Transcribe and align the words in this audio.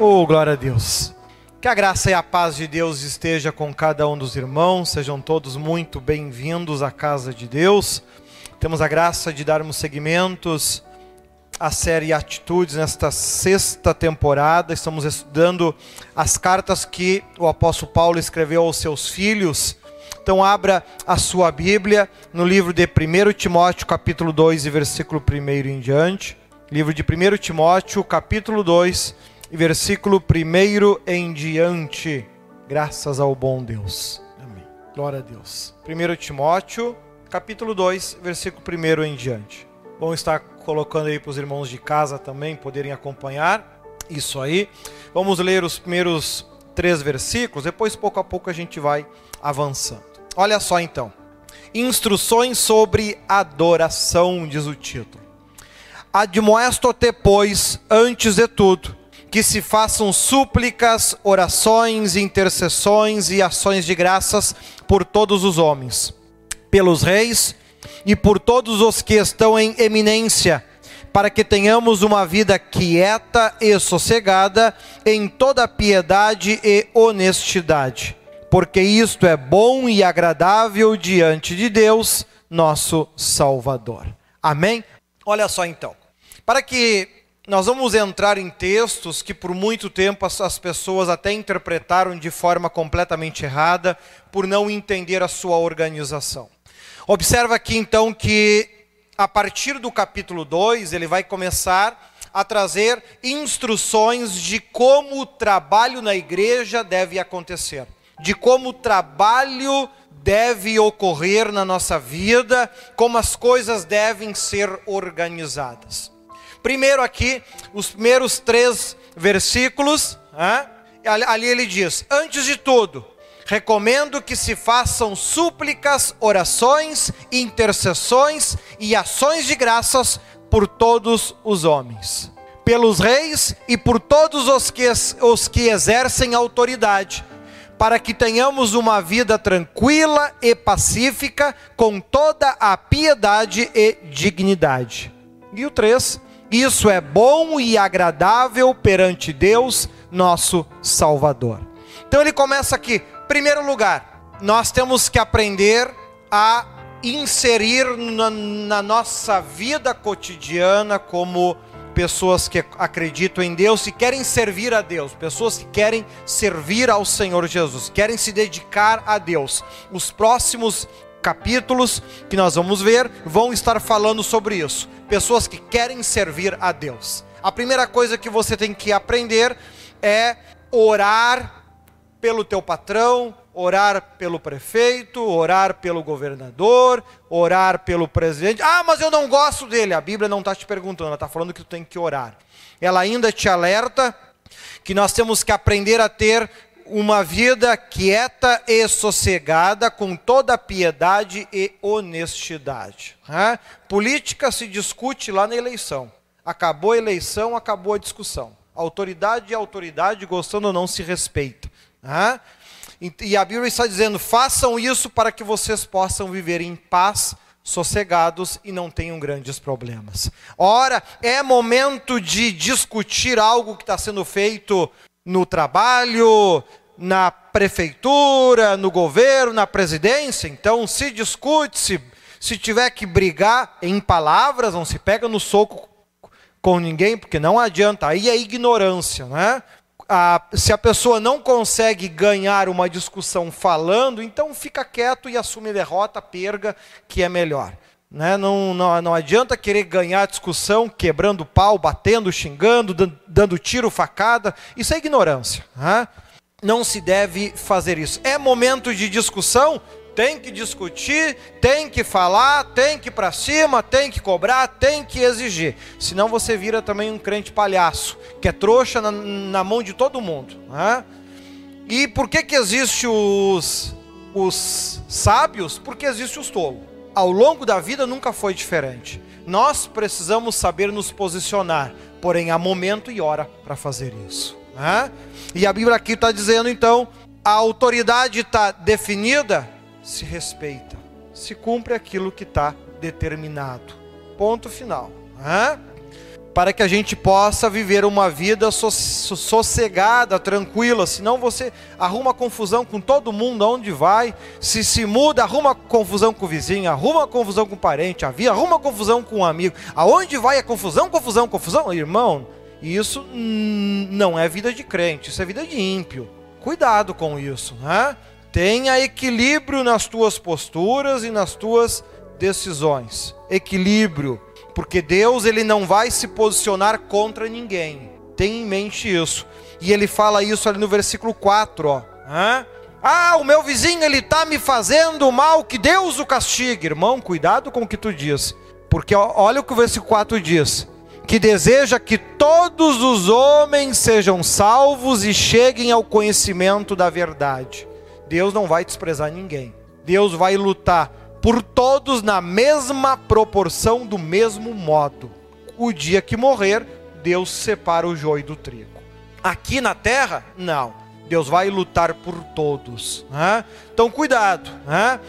Oh, 0.00 0.26
glória 0.26 0.54
a 0.54 0.56
Deus. 0.56 1.14
Que 1.60 1.68
a 1.68 1.74
graça 1.74 2.10
e 2.10 2.14
a 2.14 2.22
paz 2.22 2.56
de 2.56 2.66
Deus 2.66 3.02
esteja 3.02 3.52
com 3.52 3.72
cada 3.72 4.08
um 4.08 4.18
dos 4.18 4.34
irmãos, 4.34 4.88
sejam 4.88 5.20
todos 5.20 5.56
muito 5.56 6.00
bem-vindos 6.00 6.82
à 6.82 6.90
casa 6.90 7.32
de 7.32 7.46
Deus. 7.46 8.02
Temos 8.58 8.82
a 8.82 8.88
graça 8.88 9.32
de 9.32 9.44
darmos 9.44 9.76
seguimentos 9.76 10.82
à 11.60 11.70
série 11.70 12.12
Atitudes 12.12 12.74
nesta 12.74 13.12
sexta 13.12 13.94
temporada. 13.94 14.74
Estamos 14.74 15.04
estudando 15.04 15.72
as 16.14 16.36
cartas 16.36 16.84
que 16.84 17.22
o 17.38 17.46
apóstolo 17.46 17.92
Paulo 17.92 18.18
escreveu 18.18 18.62
aos 18.62 18.76
seus 18.76 19.08
filhos. 19.08 19.76
Então 20.20 20.42
abra 20.42 20.84
a 21.06 21.16
sua 21.16 21.52
Bíblia 21.52 22.10
no 22.32 22.44
livro 22.44 22.72
de 22.72 22.84
1 22.84 23.32
Timóteo, 23.34 23.86
capítulo 23.86 24.32
2 24.32 24.66
e 24.66 24.70
versículo 24.70 25.22
1 25.22 25.68
em 25.68 25.78
diante. 25.78 26.36
Livro 26.68 26.92
de 26.92 27.02
1 27.02 27.36
Timóteo, 27.36 28.02
capítulo 28.02 28.64
2 28.64 29.14
e 29.54 29.56
versículo 29.56 30.20
1 30.20 31.02
em 31.06 31.32
diante. 31.32 32.26
Graças 32.66 33.20
ao 33.20 33.36
bom 33.36 33.62
Deus. 33.62 34.20
Amém. 34.42 34.64
Glória 34.92 35.20
a 35.20 35.22
Deus. 35.22 35.72
1 35.86 36.16
Timóteo, 36.16 36.96
capítulo 37.30 37.72
2, 37.72 38.18
versículo 38.20 38.64
1 38.68 39.04
em 39.04 39.14
diante. 39.14 39.64
Vamos 40.00 40.16
estar 40.16 40.40
colocando 40.40 41.06
aí 41.06 41.20
para 41.20 41.30
os 41.30 41.38
irmãos 41.38 41.68
de 41.68 41.78
casa 41.78 42.18
também 42.18 42.56
poderem 42.56 42.90
acompanhar. 42.90 43.80
Isso 44.10 44.40
aí. 44.40 44.68
Vamos 45.14 45.38
ler 45.38 45.62
os 45.62 45.78
primeiros 45.78 46.44
três 46.74 47.00
versículos, 47.00 47.62
depois 47.62 47.94
pouco 47.94 48.18
a 48.18 48.24
pouco 48.24 48.50
a 48.50 48.52
gente 48.52 48.80
vai 48.80 49.06
avançando. 49.40 50.02
Olha 50.34 50.58
só 50.58 50.80
então. 50.80 51.12
Instruções 51.72 52.58
sobre 52.58 53.20
adoração, 53.28 54.48
diz 54.48 54.66
o 54.66 54.74
título. 54.74 55.22
Admoesto-te, 56.12 57.12
pois, 57.12 57.78
antes 57.88 58.34
de 58.34 58.48
tudo, 58.48 59.03
que 59.34 59.42
se 59.42 59.60
façam 59.60 60.12
súplicas, 60.12 61.16
orações, 61.24 62.14
intercessões 62.14 63.30
e 63.30 63.42
ações 63.42 63.84
de 63.84 63.92
graças 63.92 64.54
por 64.86 65.04
todos 65.04 65.42
os 65.42 65.58
homens, 65.58 66.14
pelos 66.70 67.02
reis 67.02 67.52
e 68.06 68.14
por 68.14 68.38
todos 68.38 68.80
os 68.80 69.02
que 69.02 69.14
estão 69.14 69.58
em 69.58 69.74
eminência, 69.76 70.64
para 71.12 71.30
que 71.30 71.42
tenhamos 71.42 72.02
uma 72.02 72.24
vida 72.24 72.60
quieta 72.60 73.52
e 73.60 73.76
sossegada 73.80 74.72
em 75.04 75.26
toda 75.26 75.66
piedade 75.66 76.60
e 76.62 76.86
honestidade, 76.94 78.16
porque 78.48 78.80
isto 78.80 79.26
é 79.26 79.36
bom 79.36 79.88
e 79.88 80.04
agradável 80.04 80.96
diante 80.96 81.56
de 81.56 81.68
Deus, 81.68 82.24
nosso 82.48 83.08
Salvador. 83.16 84.06
Amém? 84.40 84.84
Olha 85.26 85.48
só 85.48 85.66
então. 85.66 85.96
Para 86.46 86.62
que 86.62 87.23
nós 87.46 87.66
vamos 87.66 87.94
entrar 87.94 88.38
em 88.38 88.48
textos 88.48 89.20
que 89.20 89.34
por 89.34 89.54
muito 89.54 89.90
tempo 89.90 90.24
as, 90.24 90.40
as, 90.40 90.58
pessoas 90.58 91.10
até 91.10 91.30
interpretaram 91.30 92.18
de 92.18 92.30
forma 92.30 92.70
completamente 92.70 93.44
errada, 93.44 93.98
por 94.32 94.46
não 94.46 94.70
entender 94.70 95.22
a 95.22 95.28
sua 95.28 95.58
organização. 95.58 96.48
Observa 97.06 97.56
aqui 97.56 97.76
então 97.76 98.14
que 98.14 98.70
a 99.16 99.28
partir 99.28 99.78
do 99.78 99.92
capítulo 99.92 100.42
2, 100.42 100.94
ele 100.94 101.06
vai 101.06 101.22
começar 101.22 102.14
a 102.32 102.42
trazer 102.44 103.02
instruções 103.22 104.32
de 104.32 104.58
como 104.58 105.20
o 105.20 105.26
trabalho 105.26 106.00
na 106.00 106.14
igreja 106.14 106.82
deve 106.82 107.18
acontecer, 107.18 107.86
de 108.20 108.34
como 108.34 108.70
o 108.70 108.72
trabalho 108.72 109.88
deve 110.10 110.78
ocorrer 110.78 111.52
na 111.52 111.64
nossa 111.64 111.98
vida, 111.98 112.72
como 112.96 113.18
as 113.18 113.36
coisas 113.36 113.84
devem 113.84 114.34
ser 114.34 114.80
organizadas. 114.86 116.13
Primeiro 116.64 117.02
aqui, 117.02 117.42
os 117.74 117.90
primeiros 117.90 118.38
três 118.38 118.96
versículos, 119.14 120.18
ali 121.04 121.46
ele 121.46 121.66
diz: 121.66 122.06
Antes 122.10 122.46
de 122.46 122.56
tudo, 122.56 123.04
recomendo 123.44 124.22
que 124.22 124.34
se 124.34 124.56
façam 124.56 125.14
súplicas, 125.14 126.16
orações, 126.18 127.12
intercessões 127.30 128.56
e 128.80 128.96
ações 128.96 129.44
de 129.44 129.54
graças 129.54 130.18
por 130.50 130.66
todos 130.66 131.36
os 131.44 131.64
homens, 131.64 132.32
pelos 132.64 132.98
reis 132.98 133.54
e 133.68 133.76
por 133.76 134.00
todos 134.00 134.48
os 134.48 134.70
que, 134.70 134.90
os 135.20 135.46
que 135.48 135.68
exercem 135.68 136.34
autoridade, 136.34 137.22
para 137.76 137.98
que 137.98 138.14
tenhamos 138.14 138.72
uma 138.72 139.02
vida 139.02 139.38
tranquila 139.38 140.32
e 140.40 140.54
pacífica, 140.54 141.54
com 141.76 142.00
toda 142.00 142.56
a 142.58 142.74
piedade 142.74 143.70
e 143.74 143.98
dignidade. 144.04 145.12
E 145.52 145.66
o 145.66 145.70
3: 145.70 146.24
isso 146.60 146.88
é 146.88 147.00
bom 147.00 147.58
e 147.58 147.76
agradável 147.76 148.74
perante 148.74 149.32
Deus, 149.32 149.88
nosso 150.10 150.66
Salvador. 150.82 151.60
Então 152.06 152.20
ele 152.20 152.32
começa 152.32 152.76
aqui. 152.76 153.02
Primeiro 153.26 153.64
lugar, 153.66 154.34
nós 154.40 154.70
temos 154.70 155.08
que 155.08 155.18
aprender 155.18 155.90
a 156.30 156.66
inserir 157.02 157.96
na, 157.96 158.30
na 158.30 158.82
nossa 158.82 159.40
vida 159.40 159.94
cotidiana 159.94 160.98
como 160.98 161.56
pessoas 161.94 162.48
que 162.48 162.64
acreditam 162.78 163.42
em 163.42 163.54
Deus 163.54 163.86
e 163.86 163.92
querem 163.92 164.24
servir 164.24 164.74
a 164.74 164.82
Deus, 164.82 165.14
pessoas 165.14 165.58
que 165.58 165.64
querem 165.66 166.04
servir 166.26 166.90
ao 166.90 167.04
Senhor 167.04 167.46
Jesus, 167.46 167.88
querem 167.88 168.16
se 168.16 168.32
dedicar 168.32 169.02
a 169.06 169.16
Deus. 169.16 169.64
Os 169.92 170.10
próximos 170.10 170.88
capítulos 171.24 172.02
que 172.28 172.36
nós 172.36 172.54
vamos 172.54 172.82
ver 172.82 173.10
vão 173.24 173.50
estar 173.50 173.80
falando 173.80 174.22
sobre 174.22 174.56
isso. 174.56 174.86
Pessoas 175.08 175.48
que 175.48 175.56
querem 175.56 176.02
servir 176.02 176.54
a 176.60 176.70
Deus. 176.70 177.24
A 177.42 177.50
primeira 177.50 177.86
coisa 177.86 178.18
que 178.18 178.28
você 178.28 178.58
tem 178.58 178.74
que 178.74 178.92
aprender 178.92 179.56
é 180.02 180.36
orar 180.70 181.64
pelo 182.20 182.44
teu 182.44 182.60
patrão, 182.60 183.34
orar 183.54 184.02
pelo 184.18 184.38
prefeito, 184.38 185.26
orar 185.26 185.74
pelo 185.74 186.02
governador, 186.02 187.02
orar 187.30 187.78
pelo 187.78 188.06
presidente. 188.06 188.60
Ah, 188.60 188.84
mas 188.86 189.00
eu 189.00 189.10
não 189.10 189.26
gosto 189.26 189.66
dele. 189.66 189.94
A 189.94 190.02
Bíblia 190.02 190.28
não 190.28 190.40
está 190.40 190.54
te 190.54 190.66
perguntando, 190.66 191.08
ela 191.08 191.14
está 191.14 191.28
falando 191.28 191.54
que 191.54 191.62
tu 191.62 191.66
tem 191.66 191.84
que 191.84 191.98
orar. 191.98 192.36
Ela 192.78 193.00
ainda 193.00 193.32
te 193.32 193.48
alerta 193.48 194.14
que 194.82 194.92
nós 194.92 195.12
temos 195.12 195.42
que 195.42 195.52
aprender 195.52 196.02
a 196.02 196.08
ter 196.08 196.50
uma 196.86 197.24
vida 197.24 197.76
quieta 197.76 198.62
e 198.66 198.86
sossegada, 198.88 199.90
com 199.90 200.16
toda 200.16 200.58
piedade 200.58 201.48
e 201.52 201.72
honestidade. 201.80 203.16
Política 203.88 204.50
se 204.52 204.66
discute 204.66 205.32
lá 205.32 205.46
na 205.46 205.56
eleição. 205.56 206.10
Acabou 206.44 206.92
a 206.92 206.98
eleição, 206.98 207.56
acabou 207.56 207.94
a 207.94 207.98
discussão. 207.98 208.56
Autoridade 208.74 209.52
e 209.52 209.54
autoridade, 209.54 210.26
gostando 210.26 210.66
ou 210.66 210.72
não, 210.72 210.86
se 210.86 211.02
respeita. 211.02 211.70
E 213.20 213.36
a 213.36 213.44
Bíblia 213.44 213.68
está 213.68 213.86
dizendo: 213.86 214.18
façam 214.18 214.78
isso 214.78 215.08
para 215.08 215.32
que 215.32 215.44
vocês 215.44 215.84
possam 215.84 216.30
viver 216.30 216.60
em 216.60 216.76
paz, 216.76 217.34
sossegados 217.62 218.58
e 218.62 218.70
não 218.70 218.90
tenham 218.90 219.18
grandes 219.18 219.58
problemas. 219.58 220.30
Ora, 220.58 221.02
é 221.22 221.42
momento 221.42 222.20
de 222.20 222.52
discutir 222.52 223.38
algo 223.38 223.76
que 223.76 223.84
está 223.84 223.96
sendo 223.96 224.22
feito 224.22 224.90
no 225.24 225.46
trabalho, 225.46 226.62
na 226.98 227.30
prefeitura, 227.30 228.76
no 228.76 228.90
governo, 228.90 229.52
na 229.52 229.66
presidência. 229.66 230.48
Então, 230.48 230.86
se 230.86 231.10
discute, 231.10 231.78
se, 231.78 232.00
se 232.38 232.58
tiver 232.58 232.90
que 232.90 233.06
brigar 233.06 233.78
em 233.80 234.00
palavras, 234.00 234.74
não 234.74 234.84
se 234.84 234.98
pega 234.98 235.28
no 235.28 235.40
soco 235.40 235.88
com 236.60 236.78
ninguém, 236.78 237.16
porque 237.16 237.38
não 237.38 237.58
adianta. 237.58 238.08
Aí 238.08 238.28
é 238.28 238.36
ignorância, 238.36 239.26
né? 239.26 239.62
A, 240.08 240.42
se 240.52 240.72
a 240.72 240.78
pessoa 240.78 241.18
não 241.18 241.40
consegue 241.40 242.08
ganhar 242.08 242.68
uma 242.68 242.90
discussão 242.90 243.50
falando, 243.50 244.22
então 244.22 244.52
fica 244.54 244.84
quieto 244.84 245.30
e 245.30 245.36
assume 245.36 245.72
derrota, 245.72 246.20
perga, 246.20 246.76
que 247.08 247.22
é 247.22 247.28
melhor. 247.28 247.72
Né? 248.14 248.36
Não, 248.36 248.72
não, 248.72 249.02
não 249.02 249.12
adianta 249.12 249.56
querer 249.56 249.82
ganhar 249.82 250.28
discussão 250.28 250.88
quebrando 250.88 251.44
pau, 251.44 251.76
batendo, 251.76 252.30
xingando, 252.30 252.94
dando 253.26 253.58
tiro, 253.58 253.90
facada. 253.90 254.54
Isso 254.76 254.94
é 254.94 254.98
ignorância. 254.98 255.64
Né? 255.76 256.06
Não 256.62 256.84
se 256.84 257.00
deve 257.00 257.52
fazer 257.56 257.98
isso. 257.98 258.20
É 258.22 258.38
momento 258.38 258.94
de 258.94 259.08
discussão? 259.08 259.82
Tem 260.14 260.38
que 260.38 260.52
discutir, 260.52 261.36
tem 261.60 261.90
que 261.90 262.04
falar, 262.04 262.62
tem 262.66 263.00
que 263.00 263.08
ir 263.08 263.10
para 263.10 263.32
cima, 263.32 263.82
tem 263.82 264.12
que 264.12 264.20
cobrar, 264.20 264.68
tem 264.68 265.02
que 265.02 265.18
exigir. 265.18 265.74
Senão 265.98 266.28
você 266.28 266.56
vira 266.56 266.80
também 266.80 267.10
um 267.10 267.18
crente 267.18 267.50
palhaço, 267.50 268.16
que 268.40 268.46
é 268.46 268.52
trouxa 268.52 269.00
na, 269.00 269.10
na 269.10 269.64
mão 269.64 269.82
de 269.82 269.92
todo 269.92 270.20
mundo. 270.20 270.54
Né? 270.70 271.04
E 271.88 272.06
por 272.06 272.28
que, 272.28 272.44
que 272.44 272.54
existe 272.54 273.08
os, 273.08 273.92
os 274.32 275.02
sábios? 275.08 275.80
Porque 275.80 276.06
existe 276.06 276.38
os 276.38 276.48
tolos 276.48 276.93
ao 277.14 277.30
longo 277.30 277.64
da 277.64 277.80
vida 277.80 278.06
nunca 278.06 278.32
foi 278.32 278.52
diferente. 278.52 279.22
Nós 279.46 279.86
precisamos 279.86 280.54
saber 280.54 280.90
nos 280.90 281.12
posicionar, 281.12 281.94
porém 282.20 282.50
há 282.50 282.58
momento 282.58 283.10
e 283.10 283.20
hora 283.20 283.48
para 283.64 283.76
fazer 283.76 284.14
isso. 284.26 284.56
Né? 284.74 285.10
E 285.54 285.66
a 285.66 285.72
Bíblia 285.72 285.96
aqui 285.96 286.12
está 286.12 286.32
dizendo 286.32 286.68
então: 286.68 287.06
a 287.44 287.50
autoridade 287.50 288.40
está 288.40 288.72
definida, 288.72 289.68
se 290.02 290.24
respeita, 290.24 290.96
se 291.32 291.54
cumpre 291.54 291.94
aquilo 291.94 292.32
que 292.32 292.44
está 292.44 292.74
determinado. 293.00 293.94
Ponto 294.36 294.68
final. 294.68 295.10
Né? 295.38 295.78
Para 296.54 296.72
que 296.72 296.84
a 296.84 296.88
gente 296.88 297.16
possa 297.16 297.68
viver 297.68 298.04
uma 298.04 298.30
vida 298.30 298.70
sossegada, 298.70 300.38
tranquila. 300.38 301.04
Senão 301.04 301.36
você 301.36 301.72
arruma 301.98 302.32
confusão 302.32 302.84
com 302.84 303.00
todo 303.00 303.32
mundo 303.32 303.64
aonde 303.64 303.90
vai. 303.90 304.32
Se 304.60 304.84
se 304.84 305.04
muda, 305.04 305.42
arruma 305.42 305.74
confusão 305.74 306.32
com 306.32 306.46
o 306.46 306.48
vizinho, 306.48 306.88
arruma 306.88 307.26
confusão 307.26 307.66
com 307.66 307.74
o 307.74 307.78
parente, 307.78 308.24
arruma 308.24 308.78
confusão 308.78 309.20
com 309.20 309.38
um 309.38 309.44
amigo. 309.44 309.74
Aonde 309.96 310.38
vai 310.38 310.58
é 310.58 310.62
confusão, 310.62 311.10
confusão, 311.10 311.48
confusão, 311.48 311.92
irmão. 311.92 312.46
Isso 312.80 313.26
não 313.34 314.38
é 314.38 314.48
vida 314.48 314.72
de 314.72 314.84
crente, 314.84 315.30
isso 315.30 315.42
é 315.42 315.44
vida 315.44 315.66
de 315.66 315.80
ímpio. 315.80 316.28
Cuidado 316.60 317.12
com 317.14 317.36
isso, 317.38 317.74
né? 317.82 318.16
Tenha 318.52 319.00
equilíbrio 319.00 319.82
nas 319.82 320.06
tuas 320.06 320.38
posturas 320.38 321.24
e 321.24 321.30
nas 321.30 321.56
tuas 321.56 322.04
decisões. 322.38 323.34
Equilíbrio 323.50 324.40
porque 324.74 325.00
Deus 325.00 325.44
ele 325.44 325.62
não 325.62 325.86
vai 325.86 326.10
se 326.10 326.28
posicionar 326.28 327.00
contra 327.00 327.48
ninguém. 327.48 328.10
Tenha 328.36 328.62
em 328.62 328.66
mente 328.66 329.14
isso. 329.14 329.46
E 329.80 329.92
ele 329.92 330.06
fala 330.06 330.42
isso 330.42 330.68
ali 330.68 330.78
no 330.78 330.88
versículo 330.88 331.32
4, 331.32 331.88
ó. 331.88 332.02
Hã? 332.28 332.66
Ah, 333.02 333.36
o 333.38 333.44
meu 333.44 333.62
vizinho 333.62 334.02
ele 334.02 334.22
tá 334.22 334.44
me 334.44 334.58
fazendo 334.58 335.30
mal, 335.30 335.62
que 335.62 335.78
Deus 335.78 336.18
o 336.18 336.26
castigue. 336.26 336.86
Irmão, 336.86 337.20
cuidado 337.20 337.70
com 337.70 337.82
o 337.82 337.88
que 337.88 337.96
tu 337.96 338.12
diz. 338.12 338.54
Porque 338.88 339.14
olha 339.14 339.60
o 339.60 339.64
que 339.64 339.72
o 339.72 339.76
versículo 339.76 340.08
4 340.08 340.40
diz: 340.40 340.88
que 341.26 341.38
deseja 341.38 341.98
que 341.98 342.18
todos 342.18 343.02
os 343.02 343.28
homens 343.28 343.98
sejam 343.98 344.42
salvos 344.42 345.24
e 345.24 345.32
cheguem 345.32 345.90
ao 345.90 346.04
conhecimento 346.04 346.94
da 346.94 347.08
verdade. 347.08 347.88
Deus 348.28 348.52
não 348.52 348.66
vai 348.66 348.84
desprezar 348.84 349.32
ninguém. 349.32 349.74
Deus 350.04 350.32
vai 350.32 350.56
lutar 350.56 351.10
por 351.44 351.62
todos 351.62 352.22
na 352.22 352.40
mesma 352.40 353.18
proporção, 353.18 354.06
do 354.06 354.16
mesmo 354.16 354.72
modo. 354.72 355.30
O 355.76 355.92
dia 355.92 356.22
que 356.22 356.38
morrer, 356.38 356.86
Deus 357.22 357.50
separa 357.50 358.08
o 358.08 358.16
joio 358.16 358.42
do 358.42 358.56
trigo. 358.56 358.88
Aqui 359.42 359.78
na 359.78 359.94
terra, 359.94 360.42
não. 360.56 360.94
Deus 361.28 361.46
vai 361.46 361.68
lutar 361.68 362.14
por 362.14 362.42
todos. 362.54 363.26
Né? 363.30 363.62
Então, 363.92 364.10
cuidado. 364.10 364.70
Né? 364.86 365.20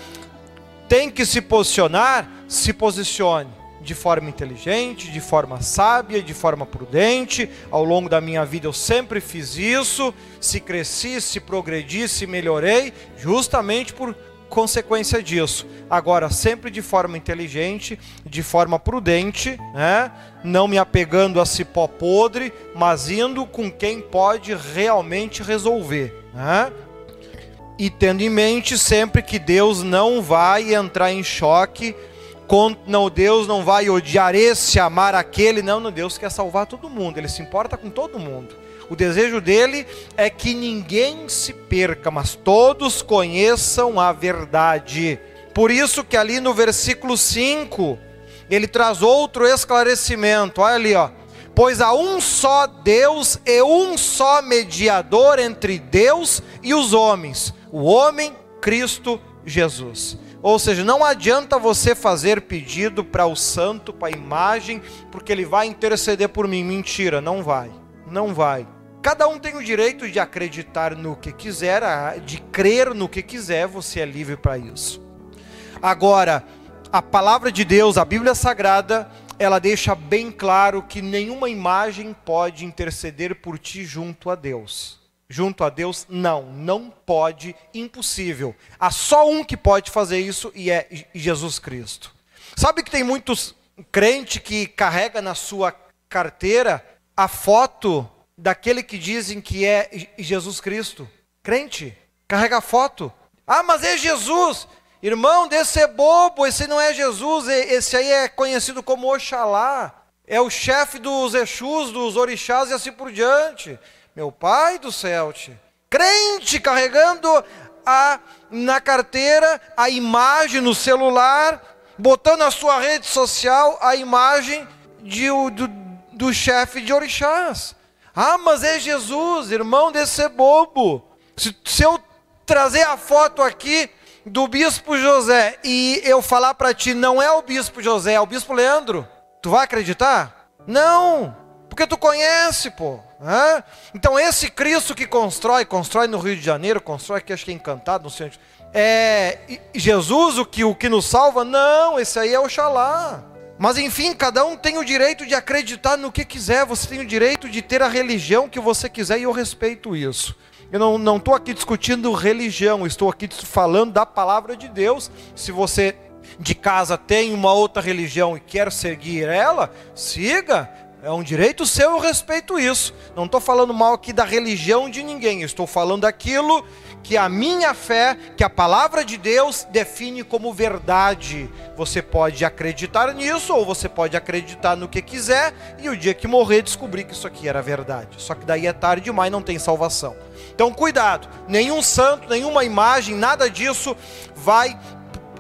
Tem 0.88 1.12
que 1.12 1.26
se 1.26 1.42
posicionar, 1.42 2.30
se 2.48 2.72
posicione 2.72 3.50
de 3.82 3.94
forma 3.94 4.30
inteligente, 4.30 5.12
de 5.12 5.20
forma 5.20 5.62
sábia, 5.62 6.22
de 6.22 6.34
forma 6.34 6.66
prudente. 6.66 7.50
Ao 7.70 7.84
longo 7.84 8.08
da 8.08 8.20
minha 8.22 8.44
vida 8.44 8.68
eu 8.68 8.74
sempre 8.74 9.20
fiz 9.22 9.58
isso. 9.58 10.14
Se 10.40 10.62
cresci, 10.62 11.20
se 11.20 11.42
progredi, 11.42 12.08
se 12.08 12.26
melhorei, 12.26 12.94
justamente 13.18 13.94
por 13.94 14.16
consequência 14.50 15.22
disso. 15.22 15.66
Agora, 15.90 16.30
sempre 16.30 16.72
de 16.72 16.82
forma 16.82 17.18
inteligente, 17.18 18.00
de 18.26 18.42
forma 18.42 18.80
prudente, 18.80 19.58
né? 19.74 20.12
não 20.44 20.68
me 20.68 20.78
apegando 20.78 21.42
a 21.42 21.46
cipó 21.46 21.88
podre, 21.88 22.54
mas 22.74 23.10
indo 23.10 23.46
com 23.46 23.72
quem 23.72 24.02
pode 24.02 24.56
realmente 24.56 25.44
resolver. 25.44 26.14
Né? 26.34 26.72
E 27.78 27.90
tendo 27.90 28.22
em 28.22 28.30
mente 28.30 28.78
sempre 28.78 29.22
que 29.22 29.38
Deus 29.38 29.84
não 29.84 30.22
vai 30.22 30.74
entrar 30.74 31.12
em 31.12 31.24
choque, 31.24 31.96
com, 32.48 32.76
não, 32.86 33.10
Deus 33.10 33.48
não 33.48 33.64
vai 33.64 33.90
odiar 33.90 34.36
esse, 34.36 34.80
amar 34.80 35.16
aquele, 35.16 35.62
não, 35.62 35.80
não, 35.80 35.92
Deus 35.92 36.18
quer 36.18 36.32
salvar 36.32 36.68
todo 36.68 36.90
mundo, 36.90 37.18
Ele 37.18 37.28
se 37.28 37.42
importa 37.42 37.76
com 37.76 37.90
todo 37.90 38.20
mundo. 38.20 38.65
O 38.90 38.96
desejo 38.96 39.42
dele 39.42 39.86
é 40.16 40.30
que 40.30 40.54
ninguém 40.54 41.28
se 41.28 41.54
perca, 41.54 42.12
mas 42.12 42.36
todos 42.36 43.02
conheçam 43.02 44.00
a 44.00 44.12
verdade. 44.12 45.20
Por 45.54 45.72
isso 45.72 46.04
que 46.04 46.18
ali 46.18 46.40
no 46.40 46.54
versículo 46.54 47.18
5, 47.18 47.98
ele 48.50 48.68
traz 48.68 49.02
outro 49.02 49.48
esclarecimento. 49.48 50.62
Olha 50.62 50.76
ali, 50.76 50.94
ó. 50.94 51.10
Pois 51.56 51.80
há 51.80 51.94
um 51.94 52.20
só 52.20 52.68
Deus 52.68 53.40
e 53.46 53.62
um 53.62 53.98
só 53.98 54.42
mediador 54.42 55.40
entre 55.40 55.80
Deus 55.80 56.44
e 56.62 56.74
os 56.74 56.92
homens, 56.94 57.54
o 57.72 57.84
homem 57.84 58.36
Cristo 58.60 59.22
Jesus. 59.46 60.18
Ou 60.42 60.60
seja, 60.60 60.84
não 60.84 61.04
adianta 61.04 61.58
você 61.58 61.96
fazer 61.96 62.42
pedido 62.42 63.04
para 63.04 63.26
o 63.26 63.36
santo, 63.36 63.94
para 63.94 64.10
a 64.10 64.12
imagem, 64.12 64.82
porque 65.12 65.32
ele 65.32 65.46
vai 65.46 65.66
interceder 65.66 66.30
por 66.30 66.48
mim. 66.48 66.64
Mentira, 66.64 67.22
não 67.22 67.42
vai. 67.42 67.72
Não 68.12 68.34
vai. 68.34 68.68
Cada 69.06 69.28
um 69.28 69.38
tem 69.38 69.56
o 69.56 69.64
direito 69.64 70.10
de 70.10 70.20
acreditar 70.20 70.96
no 70.96 71.16
que 71.16 71.32
quiser, 71.32 72.20
de 72.22 72.42
crer 72.42 72.92
no 72.92 73.08
que 73.08 73.22
quiser, 73.22 73.68
você 73.68 74.00
é 74.00 74.06
livre 74.06 74.36
para 74.36 74.58
isso. 74.58 75.00
Agora, 75.80 76.44
a 76.92 77.04
palavra 77.04 77.52
de 77.52 77.64
Deus, 77.64 78.00
a 78.00 78.04
Bíblia 78.04 78.34
Sagrada, 78.34 79.08
ela 79.38 79.60
deixa 79.60 79.94
bem 79.94 80.32
claro 80.32 80.82
que 80.82 81.04
nenhuma 81.04 81.48
imagem 81.48 82.16
pode 82.26 82.66
interceder 82.66 83.36
por 83.36 83.60
ti 83.60 83.86
junto 83.86 84.32
a 84.32 84.34
Deus. 84.34 85.00
Junto 85.30 85.64
a 85.64 85.70
Deus, 85.70 86.08
não, 86.10 86.52
não 86.52 86.92
pode, 87.06 87.56
impossível. 87.76 88.56
Há 88.80 88.90
só 88.90 89.30
um 89.30 89.44
que 89.44 89.56
pode 89.56 89.92
fazer 89.92 90.18
isso 90.18 90.52
e 90.56 90.72
é 90.72 91.06
Jesus 91.14 91.60
Cristo. 91.60 92.12
Sabe 92.56 92.82
que 92.82 92.90
tem 92.90 93.04
muitos 93.04 93.54
crentes 93.92 94.42
que 94.42 94.66
carrega 94.66 95.22
na 95.22 95.36
sua 95.36 95.76
carteira 96.10 96.84
a 97.16 97.28
foto 97.28 98.10
daquele 98.38 98.84
que 98.84 98.98
dizem 98.98 99.40
que 99.40 99.66
é 99.66 100.08
Jesus 100.18 100.60
Cristo. 100.60 101.10
Crente, 101.42 101.98
carrega 102.28 102.62
foto. 102.62 103.12
Ah, 103.46 103.64
mas 103.64 103.84
é 103.84 103.98
Jesus. 103.98 104.68
Irmão, 105.02 105.48
desse 105.48 105.80
é 105.80 105.88
bobo, 105.88 106.48
esse 106.48 106.68
não 106.68 106.82
é 106.82 106.94
Jesus, 106.94 107.48
esse 107.48 107.96
aí 107.96 108.12
é 108.12 108.28
conhecido 108.28 108.82
como 108.82 109.14
Oxalá. 109.14 110.04
É 110.26 110.42
o 110.42 110.50
chefe 110.50 110.98
dos 110.98 111.36
Exus, 111.36 111.92
dos 111.92 112.16
orixás 112.16 112.72
e 112.72 112.74
assim 112.74 112.92
por 112.92 113.12
diante. 113.12 113.78
Meu 114.16 114.32
pai 114.32 114.80
do 114.80 114.92
céu, 114.92 115.32
-te. 115.32 115.56
crente 115.90 116.60
carregando 116.60 117.30
a, 117.86 118.20
na 118.50 118.82
carteira 118.82 119.62
a 119.78 119.90
imagem 119.90 120.62
no 120.62 120.74
celular, 120.74 121.62
botando 121.98 122.40
na 122.40 122.50
sua 122.50 122.80
rede 122.80 123.06
social 123.06 123.78
a 123.82 123.96
imagem 123.96 124.68
de, 125.02 125.28
do, 125.52 125.68
do 126.14 126.34
chefe 126.34 126.82
de 126.82 126.92
orixás. 126.92 127.75
Ah, 128.16 128.38
mas 128.38 128.64
é 128.64 128.80
Jesus, 128.80 129.52
irmão, 129.52 129.92
desse 129.92 130.14
ser 130.14 130.30
bobo. 130.30 131.04
Se, 131.36 131.54
se 131.66 131.84
eu 131.84 132.00
trazer 132.46 132.84
a 132.84 132.96
foto 132.96 133.42
aqui 133.42 133.90
do 134.26 134.48
bispo 134.48 134.98
José 134.98 135.60
e 135.64 136.02
eu 136.04 136.22
falar 136.22 136.54
para 136.54 136.74
ti, 136.74 136.94
não 136.94 137.22
é 137.22 137.30
o 137.32 137.42
bispo 137.42 137.82
José, 137.82 138.14
é 138.14 138.22
o 138.22 138.26
bispo 138.26 138.54
Leandro, 138.54 139.08
tu 139.42 139.50
vai 139.50 139.66
acreditar? 139.66 140.50
Não, 140.66 141.36
porque 141.70 141.86
tu 141.86 141.98
conhece, 141.98 142.72
pô. 142.72 143.00
Hã? 143.22 143.64
Então 143.94 144.20
esse 144.20 144.50
Cristo 144.50 144.96
que 144.96 145.06
constrói, 145.06 145.66
constrói 145.66 146.08
no 146.08 146.18
Rio 146.18 146.36
de 146.36 146.42
Janeiro, 146.42 146.82
constrói 146.82 147.20
aqui, 147.20 147.34
acho 147.34 147.46
que 147.46 147.52
é 147.52 147.54
encantado, 147.54 148.04
não 148.04 148.10
sei 148.10 148.28
onde. 148.28 148.40
É 148.74 149.40
Jesus 149.74 150.38
o 150.38 150.46
que, 150.46 150.64
o 150.64 150.76
que 150.76 150.90
nos 150.90 151.06
salva? 151.06 151.46
Não, 151.46 152.00
esse 152.00 152.20
aí 152.20 152.34
é 152.34 152.40
o 152.40 152.50
Xalá. 152.50 153.24
Mas 153.58 153.78
enfim, 153.78 154.14
cada 154.14 154.46
um 154.46 154.58
tem 154.58 154.78
o 154.78 154.84
direito 154.84 155.26
de 155.26 155.34
acreditar 155.34 155.98
no 155.98 156.12
que 156.12 156.26
quiser, 156.26 156.66
você 156.66 156.88
tem 156.88 157.00
o 157.00 157.06
direito 157.06 157.50
de 157.50 157.62
ter 157.62 157.82
a 157.82 157.88
religião 157.88 158.50
que 158.50 158.60
você 158.60 158.90
quiser 158.90 159.20
e 159.20 159.24
eu 159.24 159.32
respeito 159.32 159.96
isso. 159.96 160.36
Eu 160.72 160.98
não 160.98 161.18
estou 161.18 161.34
aqui 161.34 161.54
discutindo 161.54 162.12
religião, 162.12 162.86
estou 162.86 163.10
aqui 163.10 163.30
falando 163.32 163.94
da 163.94 164.06
palavra 164.06 164.58
de 164.58 164.68
Deus. 164.68 165.10
Se 165.36 165.52
você 165.52 165.96
de 166.38 166.54
casa 166.54 166.98
tem 166.98 167.34
uma 167.34 167.54
outra 167.54 167.82
religião 167.82 168.36
e 168.36 168.40
quer 168.42 168.72
seguir 168.72 169.24
ela, 169.24 169.72
siga, 169.94 170.70
é 171.02 171.12
um 171.12 171.24
direito 171.24 171.66
seu, 171.66 171.92
eu 171.92 172.00
respeito 172.00 172.60
isso. 172.60 172.94
Não 173.16 173.26
estou 173.26 173.40
falando 173.40 173.74
mal 173.74 173.94
aqui 173.94 174.12
da 174.12 174.26
religião 174.26 174.90
de 174.90 175.02
ninguém, 175.02 175.44
estou 175.44 175.68
falando 175.68 176.02
daquilo 176.02 176.66
que 177.06 177.16
a 177.16 177.30
minha 177.30 177.76
fé, 177.76 178.18
que 178.36 178.44
a 178.44 178.50
palavra 178.50 179.06
de 179.06 179.16
Deus 179.16 179.66
define 179.70 180.24
como 180.24 180.52
verdade. 180.52 181.48
Você 181.78 182.02
pode 182.02 182.44
acreditar 182.44 183.14
nisso 183.14 183.54
ou 183.54 183.64
você 183.64 183.88
pode 183.88 184.18
acreditar 184.18 184.76
no 184.76 184.88
que 184.88 185.04
quiser 185.04 185.54
e 185.80 185.88
o 185.88 185.96
dia 185.96 186.16
que 186.16 186.28
morrer 186.28 186.64
descobrir 186.64 187.04
que 187.04 187.14
isso 187.14 187.28
aqui 187.28 187.48
era 187.48 187.62
verdade. 187.62 188.16
Só 188.18 188.34
que 188.34 188.44
daí 188.44 188.66
é 188.66 188.74
tarde 188.74 189.06
demais, 189.06 189.32
não 189.32 189.44
tem 189.44 189.60
salvação. 189.60 190.16
Então 190.52 190.74
cuidado, 190.74 191.30
nenhum 191.48 191.80
santo, 191.84 192.28
nenhuma 192.28 192.64
imagem, 192.64 193.14
nada 193.14 193.52
disso 193.52 193.96
vai 194.36 194.76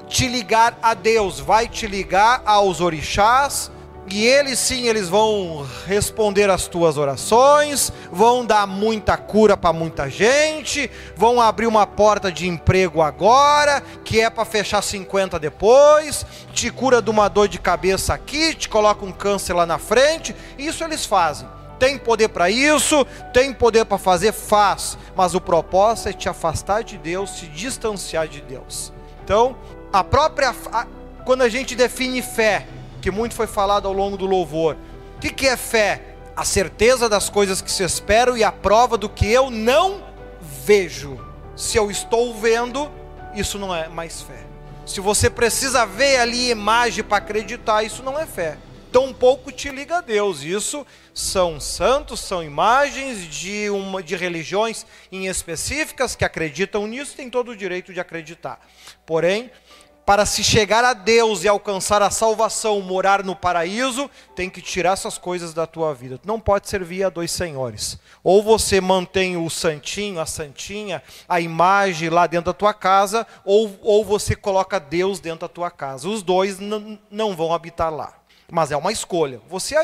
te 0.07 0.27
ligar 0.27 0.77
a 0.83 0.93
Deus, 0.93 1.39
vai 1.39 1.67
te 1.67 1.87
ligar 1.87 2.43
aos 2.45 2.79
orixás, 2.79 3.71
e 4.07 4.23
eles 4.23 4.59
sim, 4.59 4.87
eles 4.87 5.09
vão 5.09 5.67
responder 5.87 6.49
as 6.49 6.67
tuas 6.67 6.95
orações, 6.95 7.91
vão 8.11 8.45
dar 8.45 8.67
muita 8.67 9.17
cura 9.17 9.57
para 9.57 9.73
muita 9.73 10.09
gente, 10.09 10.89
vão 11.15 11.41
abrir 11.41 11.65
uma 11.65 11.87
porta 11.87 12.31
de 12.31 12.47
emprego 12.47 13.01
agora, 13.01 13.81
que 14.03 14.21
é 14.21 14.29
para 14.29 14.45
fechar 14.45 14.83
50 14.83 15.39
depois, 15.39 16.25
te 16.53 16.69
cura 16.69 17.01
de 17.01 17.09
uma 17.09 17.27
dor 17.27 17.47
de 17.47 17.57
cabeça 17.57 18.13
aqui, 18.13 18.53
te 18.53 18.69
coloca 18.69 19.03
um 19.03 19.11
câncer 19.11 19.53
lá 19.53 19.65
na 19.65 19.79
frente. 19.79 20.35
Isso 20.57 20.83
eles 20.83 21.05
fazem. 21.05 21.47
Tem 21.79 21.97
poder 21.97 22.29
para 22.29 22.49
isso, 22.49 23.05
tem 23.33 23.51
poder 23.53 23.85
para 23.85 23.97
fazer, 23.97 24.31
faz. 24.31 24.97
Mas 25.15 25.33
o 25.33 25.41
propósito 25.41 26.09
é 26.09 26.13
te 26.13 26.29
afastar 26.29 26.83
de 26.83 26.97
Deus, 26.97 27.31
se 27.31 27.47
distanciar 27.47 28.27
de 28.27 28.39
Deus. 28.39 28.93
Então, 29.23 29.57
a 29.91 30.03
própria 30.03 30.53
a, 30.71 30.85
quando 31.25 31.41
a 31.41 31.49
gente 31.49 31.75
define 31.75 32.21
fé, 32.21 32.67
que 33.05 33.11
muito 33.11 33.35
foi 33.35 33.45
falado 33.45 33.87
ao 33.87 33.93
longo 33.93 34.17
do 34.17 34.25
louvor. 34.25 34.75
O 35.17 35.19
que, 35.19 35.29
que 35.29 35.47
é 35.47 35.55
fé? 35.55 36.01
A 36.35 36.43
certeza 36.43 37.07
das 37.07 37.29
coisas 37.29 37.61
que 37.61 37.71
se 37.71 37.83
esperam 37.83 38.35
e 38.35 38.43
a 38.43 38.51
prova 38.51 38.97
do 38.97 39.07
que 39.07 39.31
eu 39.31 39.51
não 39.51 40.03
vejo. 40.65 41.23
Se 41.55 41.77
eu 41.77 41.91
estou 41.91 42.33
vendo, 42.33 42.91
isso 43.35 43.59
não 43.59 43.75
é 43.75 43.87
mais 43.87 44.23
fé. 44.23 44.43
Se 44.87 44.99
você 44.99 45.29
precisa 45.29 45.85
ver 45.85 46.17
ali 46.17 46.49
imagem 46.49 47.03
para 47.03 47.17
acreditar, 47.17 47.83
isso 47.83 48.01
não 48.01 48.17
é 48.17 48.25
fé. 48.25 48.57
Tão 48.91 49.13
pouco 49.13 49.51
te 49.51 49.69
liga 49.69 49.97
a 49.97 50.01
Deus. 50.01 50.41
Isso 50.41 50.83
são 51.13 51.59
santos, 51.59 52.21
são 52.21 52.41
imagens 52.41 53.29
de 53.29 53.69
uma 53.69 54.01
de 54.01 54.15
religiões 54.15 54.83
em 55.11 55.27
específicas 55.27 56.15
que 56.15 56.25
acreditam 56.25 56.87
nisso, 56.87 57.15
tem 57.15 57.29
todo 57.29 57.51
o 57.51 57.55
direito 57.55 57.93
de 57.93 57.99
acreditar. 57.99 58.59
Porém, 59.05 59.51
para 60.05 60.25
se 60.25 60.43
chegar 60.43 60.83
a 60.83 60.93
Deus 60.93 61.43
e 61.43 61.47
alcançar 61.47 62.01
a 62.01 62.11
salvação, 62.11 62.79
morar 62.81 63.23
no 63.23 63.35
paraíso, 63.35 64.09
tem 64.35 64.49
que 64.49 64.61
tirar 64.61 64.93
essas 64.93 65.17
coisas 65.17 65.53
da 65.53 65.65
tua 65.65 65.93
vida. 65.93 66.19
Tu 66.19 66.27
não 66.27 66.39
pode 66.39 66.69
servir 66.69 67.03
a 67.03 67.09
dois 67.09 67.31
senhores. 67.31 67.97
Ou 68.23 68.43
você 68.43 68.79
mantém 68.79 69.35
o 69.35 69.49
santinho, 69.49 70.19
a 70.19 70.25
santinha, 70.25 71.01
a 71.27 71.41
imagem 71.41 72.09
lá 72.09 72.27
dentro 72.27 72.45
da 72.45 72.53
tua 72.53 72.73
casa, 72.73 73.25
ou, 73.43 73.77
ou 73.81 74.05
você 74.05 74.35
coloca 74.35 74.79
Deus 74.79 75.19
dentro 75.19 75.41
da 75.41 75.47
tua 75.47 75.71
casa. 75.71 76.07
Os 76.07 76.21
dois 76.21 76.59
não 76.59 77.35
vão 77.35 77.51
habitar 77.51 77.91
lá. 77.91 78.13
Mas 78.51 78.71
é 78.71 78.77
uma 78.77 78.91
escolha. 78.91 79.41
Você, 79.49 79.75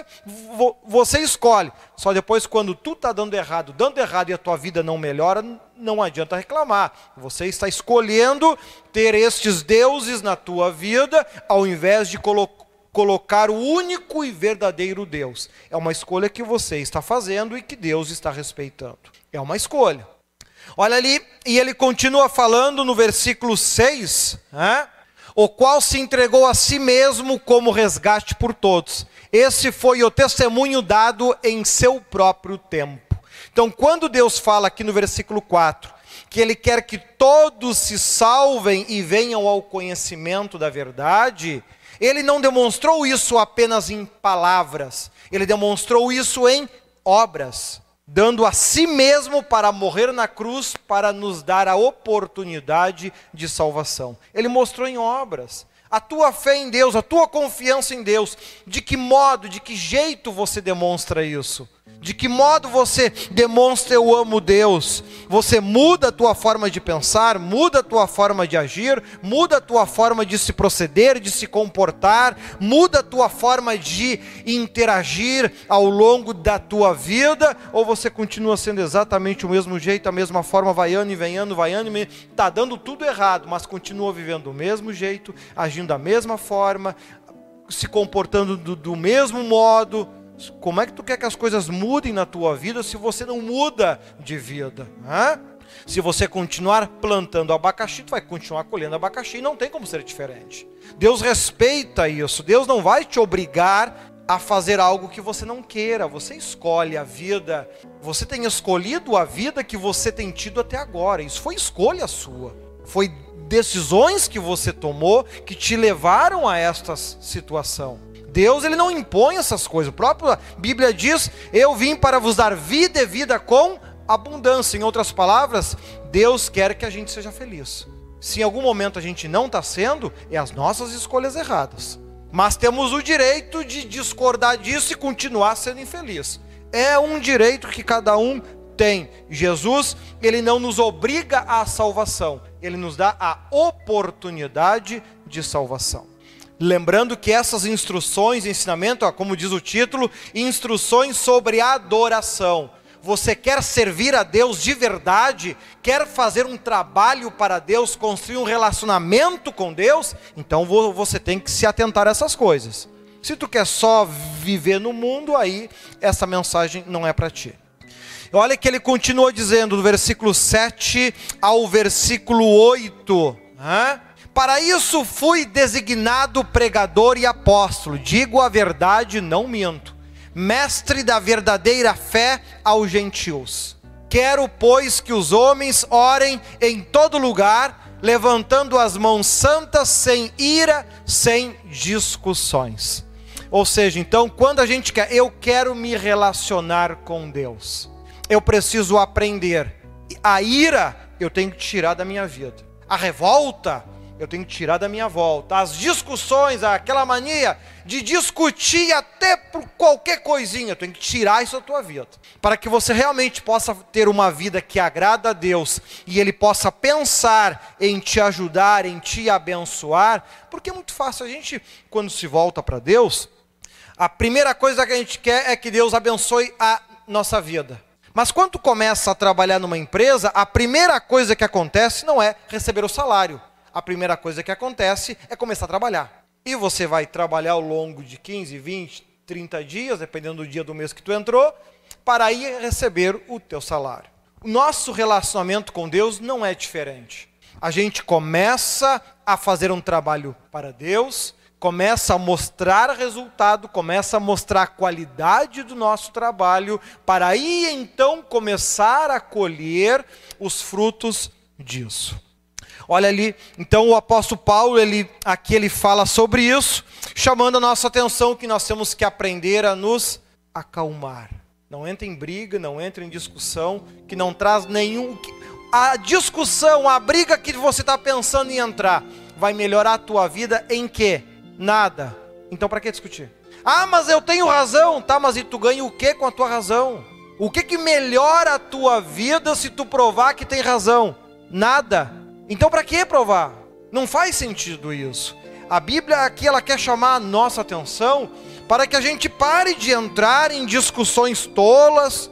você 0.85 1.19
escolhe. 1.19 1.71
Só 1.97 2.13
depois, 2.13 2.45
quando 2.45 2.75
tu 2.75 2.93
está 2.93 3.11
dando 3.11 3.33
errado, 3.33 3.73
dando 3.73 3.97
errado 3.99 4.29
e 4.29 4.33
a 4.33 4.37
tua 4.37 4.55
vida 4.55 4.83
não 4.83 4.97
melhora, 4.97 5.43
não 5.75 6.01
adianta 6.01 6.37
reclamar. 6.37 6.93
Você 7.17 7.47
está 7.47 7.67
escolhendo 7.67 8.57
ter 8.93 9.15
estes 9.15 9.63
deuses 9.63 10.21
na 10.21 10.35
tua 10.35 10.71
vida, 10.71 11.25
ao 11.49 11.65
invés 11.65 12.09
de 12.09 12.19
colo 12.19 12.47
colocar 12.91 13.49
o 13.49 13.55
único 13.55 14.23
e 14.23 14.31
verdadeiro 14.31 15.05
Deus. 15.05 15.49
É 15.69 15.77
uma 15.77 15.93
escolha 15.93 16.29
que 16.29 16.43
você 16.43 16.77
está 16.79 17.01
fazendo 17.01 17.57
e 17.57 17.61
que 17.61 17.75
Deus 17.75 18.09
está 18.09 18.29
respeitando. 18.29 18.99
É 19.31 19.39
uma 19.39 19.55
escolha. 19.55 20.05
Olha 20.77 20.97
ali, 20.97 21.25
e 21.45 21.57
ele 21.57 21.73
continua 21.73 22.29
falando 22.29 22.83
no 22.83 22.93
versículo 22.93 23.57
6, 23.57 24.37
né? 24.51 24.87
O 25.35 25.47
qual 25.47 25.81
se 25.81 26.00
entregou 26.00 26.45
a 26.45 26.53
si 26.53 26.79
mesmo 26.79 27.39
como 27.39 27.71
resgate 27.71 28.35
por 28.35 28.53
todos. 28.53 29.05
Esse 29.31 29.71
foi 29.71 30.03
o 30.03 30.11
testemunho 30.11 30.81
dado 30.81 31.35
em 31.43 31.63
seu 31.63 32.01
próprio 32.01 32.57
tempo. 32.57 33.15
Então, 33.51 33.69
quando 33.69 34.09
Deus 34.09 34.38
fala 34.38 34.67
aqui 34.67 34.83
no 34.83 34.93
versículo 34.93 35.41
4, 35.41 35.93
que 36.29 36.39
Ele 36.39 36.55
quer 36.55 36.81
que 36.83 36.97
todos 36.97 37.77
se 37.77 38.00
salvem 38.00 38.85
e 38.88 39.01
venham 39.01 39.47
ao 39.47 39.61
conhecimento 39.61 40.57
da 40.57 40.69
verdade, 40.69 41.63
Ele 42.00 42.23
não 42.23 42.39
demonstrou 42.39 43.05
isso 43.05 43.38
apenas 43.38 43.89
em 43.89 44.05
palavras, 44.05 45.11
Ele 45.31 45.45
demonstrou 45.45 46.11
isso 46.11 46.47
em 46.47 46.69
obras 47.03 47.80
dando 48.13 48.45
a 48.45 48.51
si 48.51 48.85
mesmo 48.85 49.41
para 49.41 49.71
morrer 49.71 50.11
na 50.11 50.27
cruz 50.27 50.75
para 50.75 51.13
nos 51.13 51.41
dar 51.41 51.69
a 51.69 51.77
oportunidade 51.77 53.13
de 53.33 53.47
salvação. 53.47 54.17
Ele 54.33 54.49
mostrou 54.49 54.85
em 54.85 54.97
obras. 54.97 55.65
A 55.89 55.99
tua 55.99 56.31
fé 56.31 56.57
em 56.57 56.69
Deus, 56.69 56.95
a 56.95 57.01
tua 57.01 57.27
confiança 57.27 57.95
em 57.95 58.03
Deus, 58.03 58.37
de 58.67 58.81
que 58.81 58.97
modo, 58.97 59.47
de 59.47 59.59
que 59.59 59.75
jeito 59.75 60.31
você 60.31 60.61
demonstra 60.61 61.25
isso? 61.25 61.67
De 62.01 62.15
que 62.15 62.27
modo 62.27 62.67
você 62.67 63.12
demonstra 63.29 63.93
eu 63.93 64.15
amo 64.15 64.41
Deus? 64.41 65.03
Você 65.29 65.62
muda 65.62 66.07
a 66.07 66.12
tua 66.12 66.33
forma 66.33 66.67
de 66.67 66.81
pensar, 66.81 67.38
muda 67.38 67.79
a 67.79 67.83
tua 67.83 68.07
forma 68.07 68.48
de 68.48 68.57
agir, 68.57 69.03
muda 69.21 69.57
a 69.57 69.62
tua 69.62 69.86
forma 69.86 70.25
de 70.25 70.36
se 70.39 70.51
proceder, 70.51 71.19
de 71.19 71.29
se 71.29 71.45
comportar, 71.45 72.36
muda 72.60 73.01
a 73.01 73.03
tua 73.03 73.29
forma 73.29 73.77
de 73.77 74.19
interagir 74.48 75.53
ao 75.69 75.86
longo 75.86 76.33
da 76.33 76.57
tua 76.57 76.91
vida, 76.91 77.55
ou 77.71 77.86
você 77.86 78.10
continua 78.10 78.57
sendo 78.57 78.81
exatamente 78.81 79.45
o 79.45 79.50
mesmo 79.50 79.77
jeito, 79.77 80.10
a 80.10 80.12
mesma 80.12 80.41
forma, 80.41 80.74
vaiando 80.74 81.12
e 81.12 81.15
venhando, 81.15 81.55
vaiando, 81.55 81.95
está 81.95 82.50
dando 82.50 82.77
tudo 82.77 83.05
errado, 83.05 83.48
mas 83.48 83.67
continua 83.67 84.12
vivendo 84.12 84.45
do 84.45 84.53
mesmo 84.53 84.91
jeito, 84.91 85.36
agindo 85.55 85.89
da 85.89 86.00
mesma 86.00 86.36
forma, 86.36 86.95
se 87.69 87.88
comportando 87.88 88.57
do, 88.57 88.75
do 88.75 88.95
mesmo 88.95 89.43
modo, 89.43 90.10
como 90.50 90.81
é 90.81 90.86
que 90.86 90.93
tu 90.93 91.03
quer 91.03 91.17
que 91.17 91.25
as 91.25 91.36
coisas 91.36 91.69
mudem 91.69 92.13
na 92.13 92.25
tua 92.25 92.55
vida 92.55 92.83
se 92.83 92.98
você 92.98 93.25
não 93.25 93.41
muda 93.41 94.00
de 94.19 94.38
vida? 94.38 94.88
Né? 95.01 95.39
Se 95.86 96.01
você 96.01 96.27
continuar 96.27 96.88
plantando 96.88 97.53
abacaxi, 97.53 98.03
tu 98.03 98.12
vai 98.12 98.21
continuar 98.21 98.63
colhendo 98.65 98.95
abacaxi, 98.95 99.41
não 99.41 99.55
tem 99.55 99.69
como 99.69 99.88
ser 99.88 100.03
diferente. 100.03 100.67
Deus 100.98 101.21
respeita 101.21 102.07
isso. 102.07 102.43
Deus 102.43 102.67
não 102.67 102.81
vai 102.81 103.05
te 103.05 103.19
obrigar 103.19 104.12
a 104.27 104.39
fazer 104.39 104.79
algo 104.79 105.10
que 105.10 105.21
você 105.21 105.45
não 105.45 105.62
queira. 105.62 106.07
Você 106.07 106.36
escolhe 106.36 106.98
a 106.98 107.03
vida. 107.03 107.69
Você 108.01 108.25
tem 108.25 108.45
escolhido 108.45 109.17
a 109.17 109.25
vida 109.25 109.63
que 109.63 109.77
você 109.77 110.12
tem 110.12 110.31
tido 110.31 110.60
até 110.60 110.77
agora. 110.77 111.21
Isso 111.21 111.41
foi 111.41 111.55
escolha 111.55 112.07
sua. 112.07 112.55
Foi 112.86 113.10
decisões 113.48 114.27
que 114.27 114.39
você 114.39 114.71
tomou 114.71 115.24
que 115.24 115.55
te 115.55 115.75
levaram 115.75 116.48
a 116.48 116.57
esta 116.57 116.95
situação. 116.95 118.00
Deus 118.31 118.63
ele 118.63 118.75
não 118.75 118.89
impõe 118.89 119.38
essas 119.38 119.67
coisas. 119.67 119.93
A 119.93 119.95
própria 119.95 120.39
Bíblia 120.57 120.93
diz: 120.93 121.29
"Eu 121.51 121.75
vim 121.75 121.95
para 121.95 122.19
vos 122.19 122.35
dar 122.35 122.55
vida 122.55 123.01
e 123.01 123.05
vida 123.05 123.39
com 123.39 123.79
abundância". 124.07 124.77
Em 124.77 124.83
outras 124.83 125.11
palavras, 125.11 125.75
Deus 126.11 126.50
quer 126.50 126.75
que 126.75 126.85
a 126.85 126.89
gente 126.89 127.11
seja 127.11 127.31
feliz. 127.31 127.88
Se 128.19 128.39
em 128.39 128.43
algum 128.43 128.61
momento 128.61 129.00
a 129.00 129.01
gente 129.01 129.27
não 129.27 129.47
está 129.47 129.61
sendo, 129.61 130.13
é 130.29 130.38
as 130.38 130.51
nossas 130.51 130.93
escolhas 130.93 131.35
erradas. 131.35 132.00
Mas 132.31 132.55
temos 132.55 132.93
o 132.93 133.01
direito 133.01 133.65
de 133.65 133.83
discordar 133.83 134.57
disso 134.57 134.93
e 134.93 134.95
continuar 134.95 135.55
sendo 135.55 135.81
infeliz. 135.81 136.39
É 136.71 136.97
um 136.97 137.19
direito 137.19 137.67
que 137.67 137.83
cada 137.83 138.17
um 138.17 138.39
tem. 138.77 139.09
Jesus, 139.29 139.97
ele 140.21 140.41
não 140.41 140.59
nos 140.59 140.79
obriga 140.79 141.39
à 141.41 141.65
salvação, 141.65 142.41
ele 142.61 142.77
nos 142.77 142.95
dá 142.95 143.15
a 143.19 143.39
oportunidade 143.51 145.03
de 145.27 145.43
salvação. 145.43 146.10
Lembrando 146.61 147.17
que 147.17 147.31
essas 147.31 147.65
instruções, 147.65 148.45
ensinamento, 148.45 149.03
ó, 149.03 149.11
como 149.11 149.35
diz 149.35 149.51
o 149.51 149.59
título, 149.59 150.11
instruções 150.35 151.17
sobre 151.17 151.59
adoração. 151.59 152.69
Você 153.01 153.35
quer 153.35 153.63
servir 153.63 154.13
a 154.13 154.21
Deus 154.21 154.61
de 154.61 154.75
verdade? 154.75 155.57
Quer 155.81 156.05
fazer 156.05 156.45
um 156.45 156.55
trabalho 156.55 157.31
para 157.31 157.57
Deus, 157.57 157.95
construir 157.95 158.37
um 158.37 158.43
relacionamento 158.43 159.51
com 159.51 159.73
Deus? 159.73 160.15
Então 160.37 160.63
você 160.93 161.19
tem 161.19 161.39
que 161.39 161.49
se 161.49 161.65
atentar 161.65 162.07
a 162.07 162.11
essas 162.11 162.35
coisas. 162.35 162.87
Se 163.23 163.35
tu 163.35 163.47
quer 163.47 163.65
só 163.65 164.05
viver 164.05 164.79
no 164.79 164.93
mundo, 164.93 165.35
aí 165.35 165.67
essa 165.99 166.27
mensagem 166.27 166.83
não 166.85 167.07
é 167.07 167.11
para 167.11 167.31
ti. 167.31 167.55
Olha 168.31 168.55
que 168.55 168.67
ele 168.67 168.79
continua 168.79 169.33
dizendo, 169.33 169.75
do 169.75 169.81
versículo 169.81 170.31
7 170.31 171.11
ao 171.41 171.67
versículo 171.67 172.45
8. 172.45 173.35
Né? 173.57 174.01
Para 174.33 174.61
isso 174.61 175.03
fui 175.03 175.45
designado 175.45 176.43
pregador 176.43 177.17
e 177.17 177.25
apóstolo, 177.25 178.00
digo 178.00 178.39
a 178.39 178.47
verdade, 178.47 179.19
não 179.19 179.47
minto, 179.47 179.95
mestre 180.33 181.03
da 181.03 181.19
verdadeira 181.19 181.93
fé 181.93 182.41
aos 182.63 182.89
gentios. 182.89 183.77
Quero, 184.09 184.47
pois, 184.47 185.00
que 185.00 185.13
os 185.13 185.31
homens 185.31 185.85
orem 185.89 186.41
em 186.59 186.81
todo 186.81 187.17
lugar, 187.17 187.97
levantando 188.01 188.77
as 188.77 188.97
mãos 188.97 189.27
santas, 189.27 189.89
sem 189.89 190.31
ira, 190.38 190.85
sem 191.05 191.55
discussões. 191.65 193.05
Ou 193.50 193.65
seja, 193.65 194.00
então, 194.00 194.29
quando 194.29 194.59
a 194.59 194.65
gente 194.65 194.91
quer, 194.91 195.11
eu 195.13 195.31
quero 195.31 195.75
me 195.75 195.95
relacionar 195.95 196.97
com 196.97 197.29
Deus 197.29 197.91
eu 198.31 198.41
preciso 198.41 198.97
aprender. 198.97 199.75
A 200.23 200.41
ira 200.41 200.95
eu 201.19 201.29
tenho 201.29 201.51
que 201.51 201.57
tirar 201.57 201.95
da 201.95 202.05
minha 202.05 202.25
vida. 202.25 202.55
A 202.88 202.95
revolta 202.95 203.83
eu 204.21 204.27
tenho 204.27 204.45
que 204.45 204.55
tirar 204.55 204.77
da 204.77 204.87
minha 204.87 205.07
volta. 205.07 205.57
As 205.57 205.75
discussões, 205.75 206.63
aquela 206.63 207.03
mania 207.07 207.57
de 207.83 208.03
discutir 208.03 208.93
até 208.93 209.35
por 209.35 209.67
qualquer 209.69 210.21
coisinha, 210.21 210.73
eu 210.73 210.75
tenho 210.75 210.93
que 210.93 210.99
tirar 210.99 211.41
isso 211.41 211.55
da 211.55 211.61
tua 211.61 211.81
vida. 211.81 212.07
Para 212.39 212.55
que 212.55 212.69
você 212.69 212.93
realmente 212.93 213.41
possa 213.41 213.73
ter 213.91 214.07
uma 214.07 214.29
vida 214.29 214.61
que 214.61 214.79
agrada 214.79 215.31
a 215.31 215.33
Deus 215.33 215.81
e 216.05 216.19
Ele 216.19 216.31
possa 216.31 216.71
pensar 216.71 217.75
em 217.79 217.99
te 217.99 218.21
ajudar, 218.21 218.85
em 218.85 218.99
te 218.99 219.27
abençoar. 219.27 220.23
Porque 220.51 220.69
é 220.69 220.73
muito 220.73 220.93
fácil 220.93 221.25
a 221.25 221.29
gente, 221.29 221.59
quando 221.89 222.11
se 222.11 222.27
volta 222.27 222.61
para 222.61 222.77
Deus, 222.77 223.27
a 223.97 224.07
primeira 224.07 224.53
coisa 224.53 224.85
que 224.85 224.93
a 224.93 224.97
gente 224.97 225.17
quer 225.17 225.49
é 225.49 225.55
que 225.55 225.71
Deus 225.71 225.95
abençoe 225.95 226.53
a 226.59 226.79
nossa 227.07 227.41
vida. 227.41 227.81
Mas 228.13 228.31
quando 228.31 228.59
começa 228.59 229.09
a 229.09 229.15
trabalhar 229.15 229.57
numa 229.57 229.79
empresa, 229.79 230.29
a 230.35 230.45
primeira 230.45 231.01
coisa 231.01 231.35
que 231.35 231.43
acontece 231.43 232.05
não 232.05 232.21
é 232.21 232.35
receber 232.47 232.85
o 232.85 232.89
salário. 232.89 233.41
A 233.73 233.81
primeira 233.81 234.17
coisa 234.17 234.43
que 234.43 234.51
acontece 234.51 235.17
é 235.29 235.35
começar 235.35 235.65
a 235.65 235.69
trabalhar. 235.69 236.25
E 236.45 236.55
você 236.55 236.85
vai 236.85 237.05
trabalhar 237.05 237.53
ao 237.53 237.61
longo 237.61 238.03
de 238.03 238.17
15, 238.17 238.57
20, 238.57 239.03
30 239.25 239.63
dias, 239.63 239.99
dependendo 239.99 240.43
do 240.43 240.47
dia 240.47 240.63
do 240.63 240.73
mês 240.73 240.91
que 240.91 241.01
tu 241.01 241.13
entrou, 241.13 241.53
para 242.03 242.25
aí 242.25 242.59
receber 242.59 243.21
o 243.27 243.39
teu 243.39 243.61
salário. 243.61 244.09
O 244.43 244.47
nosso 244.47 244.91
relacionamento 244.91 245.71
com 245.71 245.87
Deus 245.87 246.19
não 246.19 246.45
é 246.45 246.53
diferente. 246.53 247.29
A 247.61 247.69
gente 247.69 248.03
começa 248.03 249.01
a 249.25 249.37
fazer 249.37 249.71
um 249.71 249.79
trabalho 249.79 250.35
para 250.51 250.73
Deus, 250.73 251.35
começa 251.59 252.15
a 252.15 252.17
mostrar 252.17 252.89
resultado, 252.89 253.69
começa 253.69 254.17
a 254.17 254.19
mostrar 254.19 254.63
a 254.63 254.67
qualidade 254.67 255.61
do 255.61 255.75
nosso 255.75 256.11
trabalho, 256.11 256.81
para 257.05 257.27
aí 257.27 257.67
então 257.71 258.23
começar 258.23 259.11
a 259.11 259.19
colher 259.19 260.03
os 260.39 260.59
frutos 260.59 261.29
disso. 261.59 262.19
Olha 262.93 263.07
ali, 263.07 263.33
então 263.57 263.88
o 263.88 263.95
apóstolo 263.95 264.41
Paulo, 264.41 264.77
ele 264.77 265.10
aqui 265.24 265.55
ele 265.55 265.69
fala 265.69 266.05
sobre 266.05 266.43
isso, 266.43 266.83
chamando 267.15 267.55
a 267.55 267.62
nossa 267.62 267.88
atenção 267.88 268.36
que 268.36 268.45
nós 268.45 268.67
temos 268.67 268.93
que 268.93 269.05
aprender 269.05 269.63
a 269.65 269.77
nos 269.77 270.19
acalmar. 270.53 271.29
Não 271.69 271.88
entra 271.88 272.05
em 272.05 272.13
briga, 272.13 272.60
não 272.60 272.81
entra 272.81 273.01
em 273.01 273.07
discussão, 273.07 273.86
que 274.10 274.13
não 274.13 274.33
traz 274.33 274.65
nenhum. 274.65 275.17
A 275.71 275.95
discussão, 275.95 276.89
a 276.89 277.00
briga 277.00 277.38
que 277.38 277.53
você 277.53 277.79
está 277.79 277.98
pensando 277.98 278.51
em 278.51 278.57
entrar, 278.57 279.05
vai 279.38 279.53
melhorar 279.53 279.93
a 279.93 279.98
tua 279.98 280.27
vida 280.27 280.65
em 280.69 280.86
quê? 280.86 281.24
Nada. 281.57 282.13
Então 282.51 282.67
para 282.67 282.81
que 282.81 282.91
discutir? 282.91 283.31
Ah, 283.63 283.88
mas 283.88 284.10
eu 284.10 284.21
tenho 284.21 284.45
razão, 284.45 285.01
tá? 285.01 285.17
Mas 285.17 285.38
e 285.38 285.45
tu 285.45 285.57
ganha 285.57 285.81
o 285.81 285.91
que 285.91 286.13
com 286.13 286.25
a 286.25 286.31
tua 286.31 286.50
razão? 286.50 287.05
O 287.39 287.50
que 287.50 287.63
que 287.63 287.77
melhora 287.77 288.55
a 288.55 288.60
tua 288.60 289.00
vida 289.00 289.55
se 289.55 289.69
tu 289.69 289.86
provar 289.86 290.33
que 290.33 290.43
tem 290.43 290.60
razão? 290.60 291.15
Nada. 291.50 292.19
Então 292.51 292.70
para 292.70 292.84
que 292.84 293.05
provar? 293.05 293.53
Não 293.93 294.05
faz 294.05 294.36
sentido 294.36 294.93
isso. 294.93 295.38
A 295.70 295.79
Bíblia 295.79 296.17
aqui 296.17 296.46
ela 296.46 296.62
quer 296.62 296.77
chamar 296.77 297.15
a 297.15 297.20
nossa 297.20 297.62
atenção 297.62 298.29
para 298.67 298.86
que 298.86 298.93
a 298.93 299.00
gente 299.00 299.29
pare 299.29 299.74
de 299.74 299.91
entrar 299.91 300.51
em 300.51 300.65
discussões 300.65 301.46
tolas, 301.46 302.29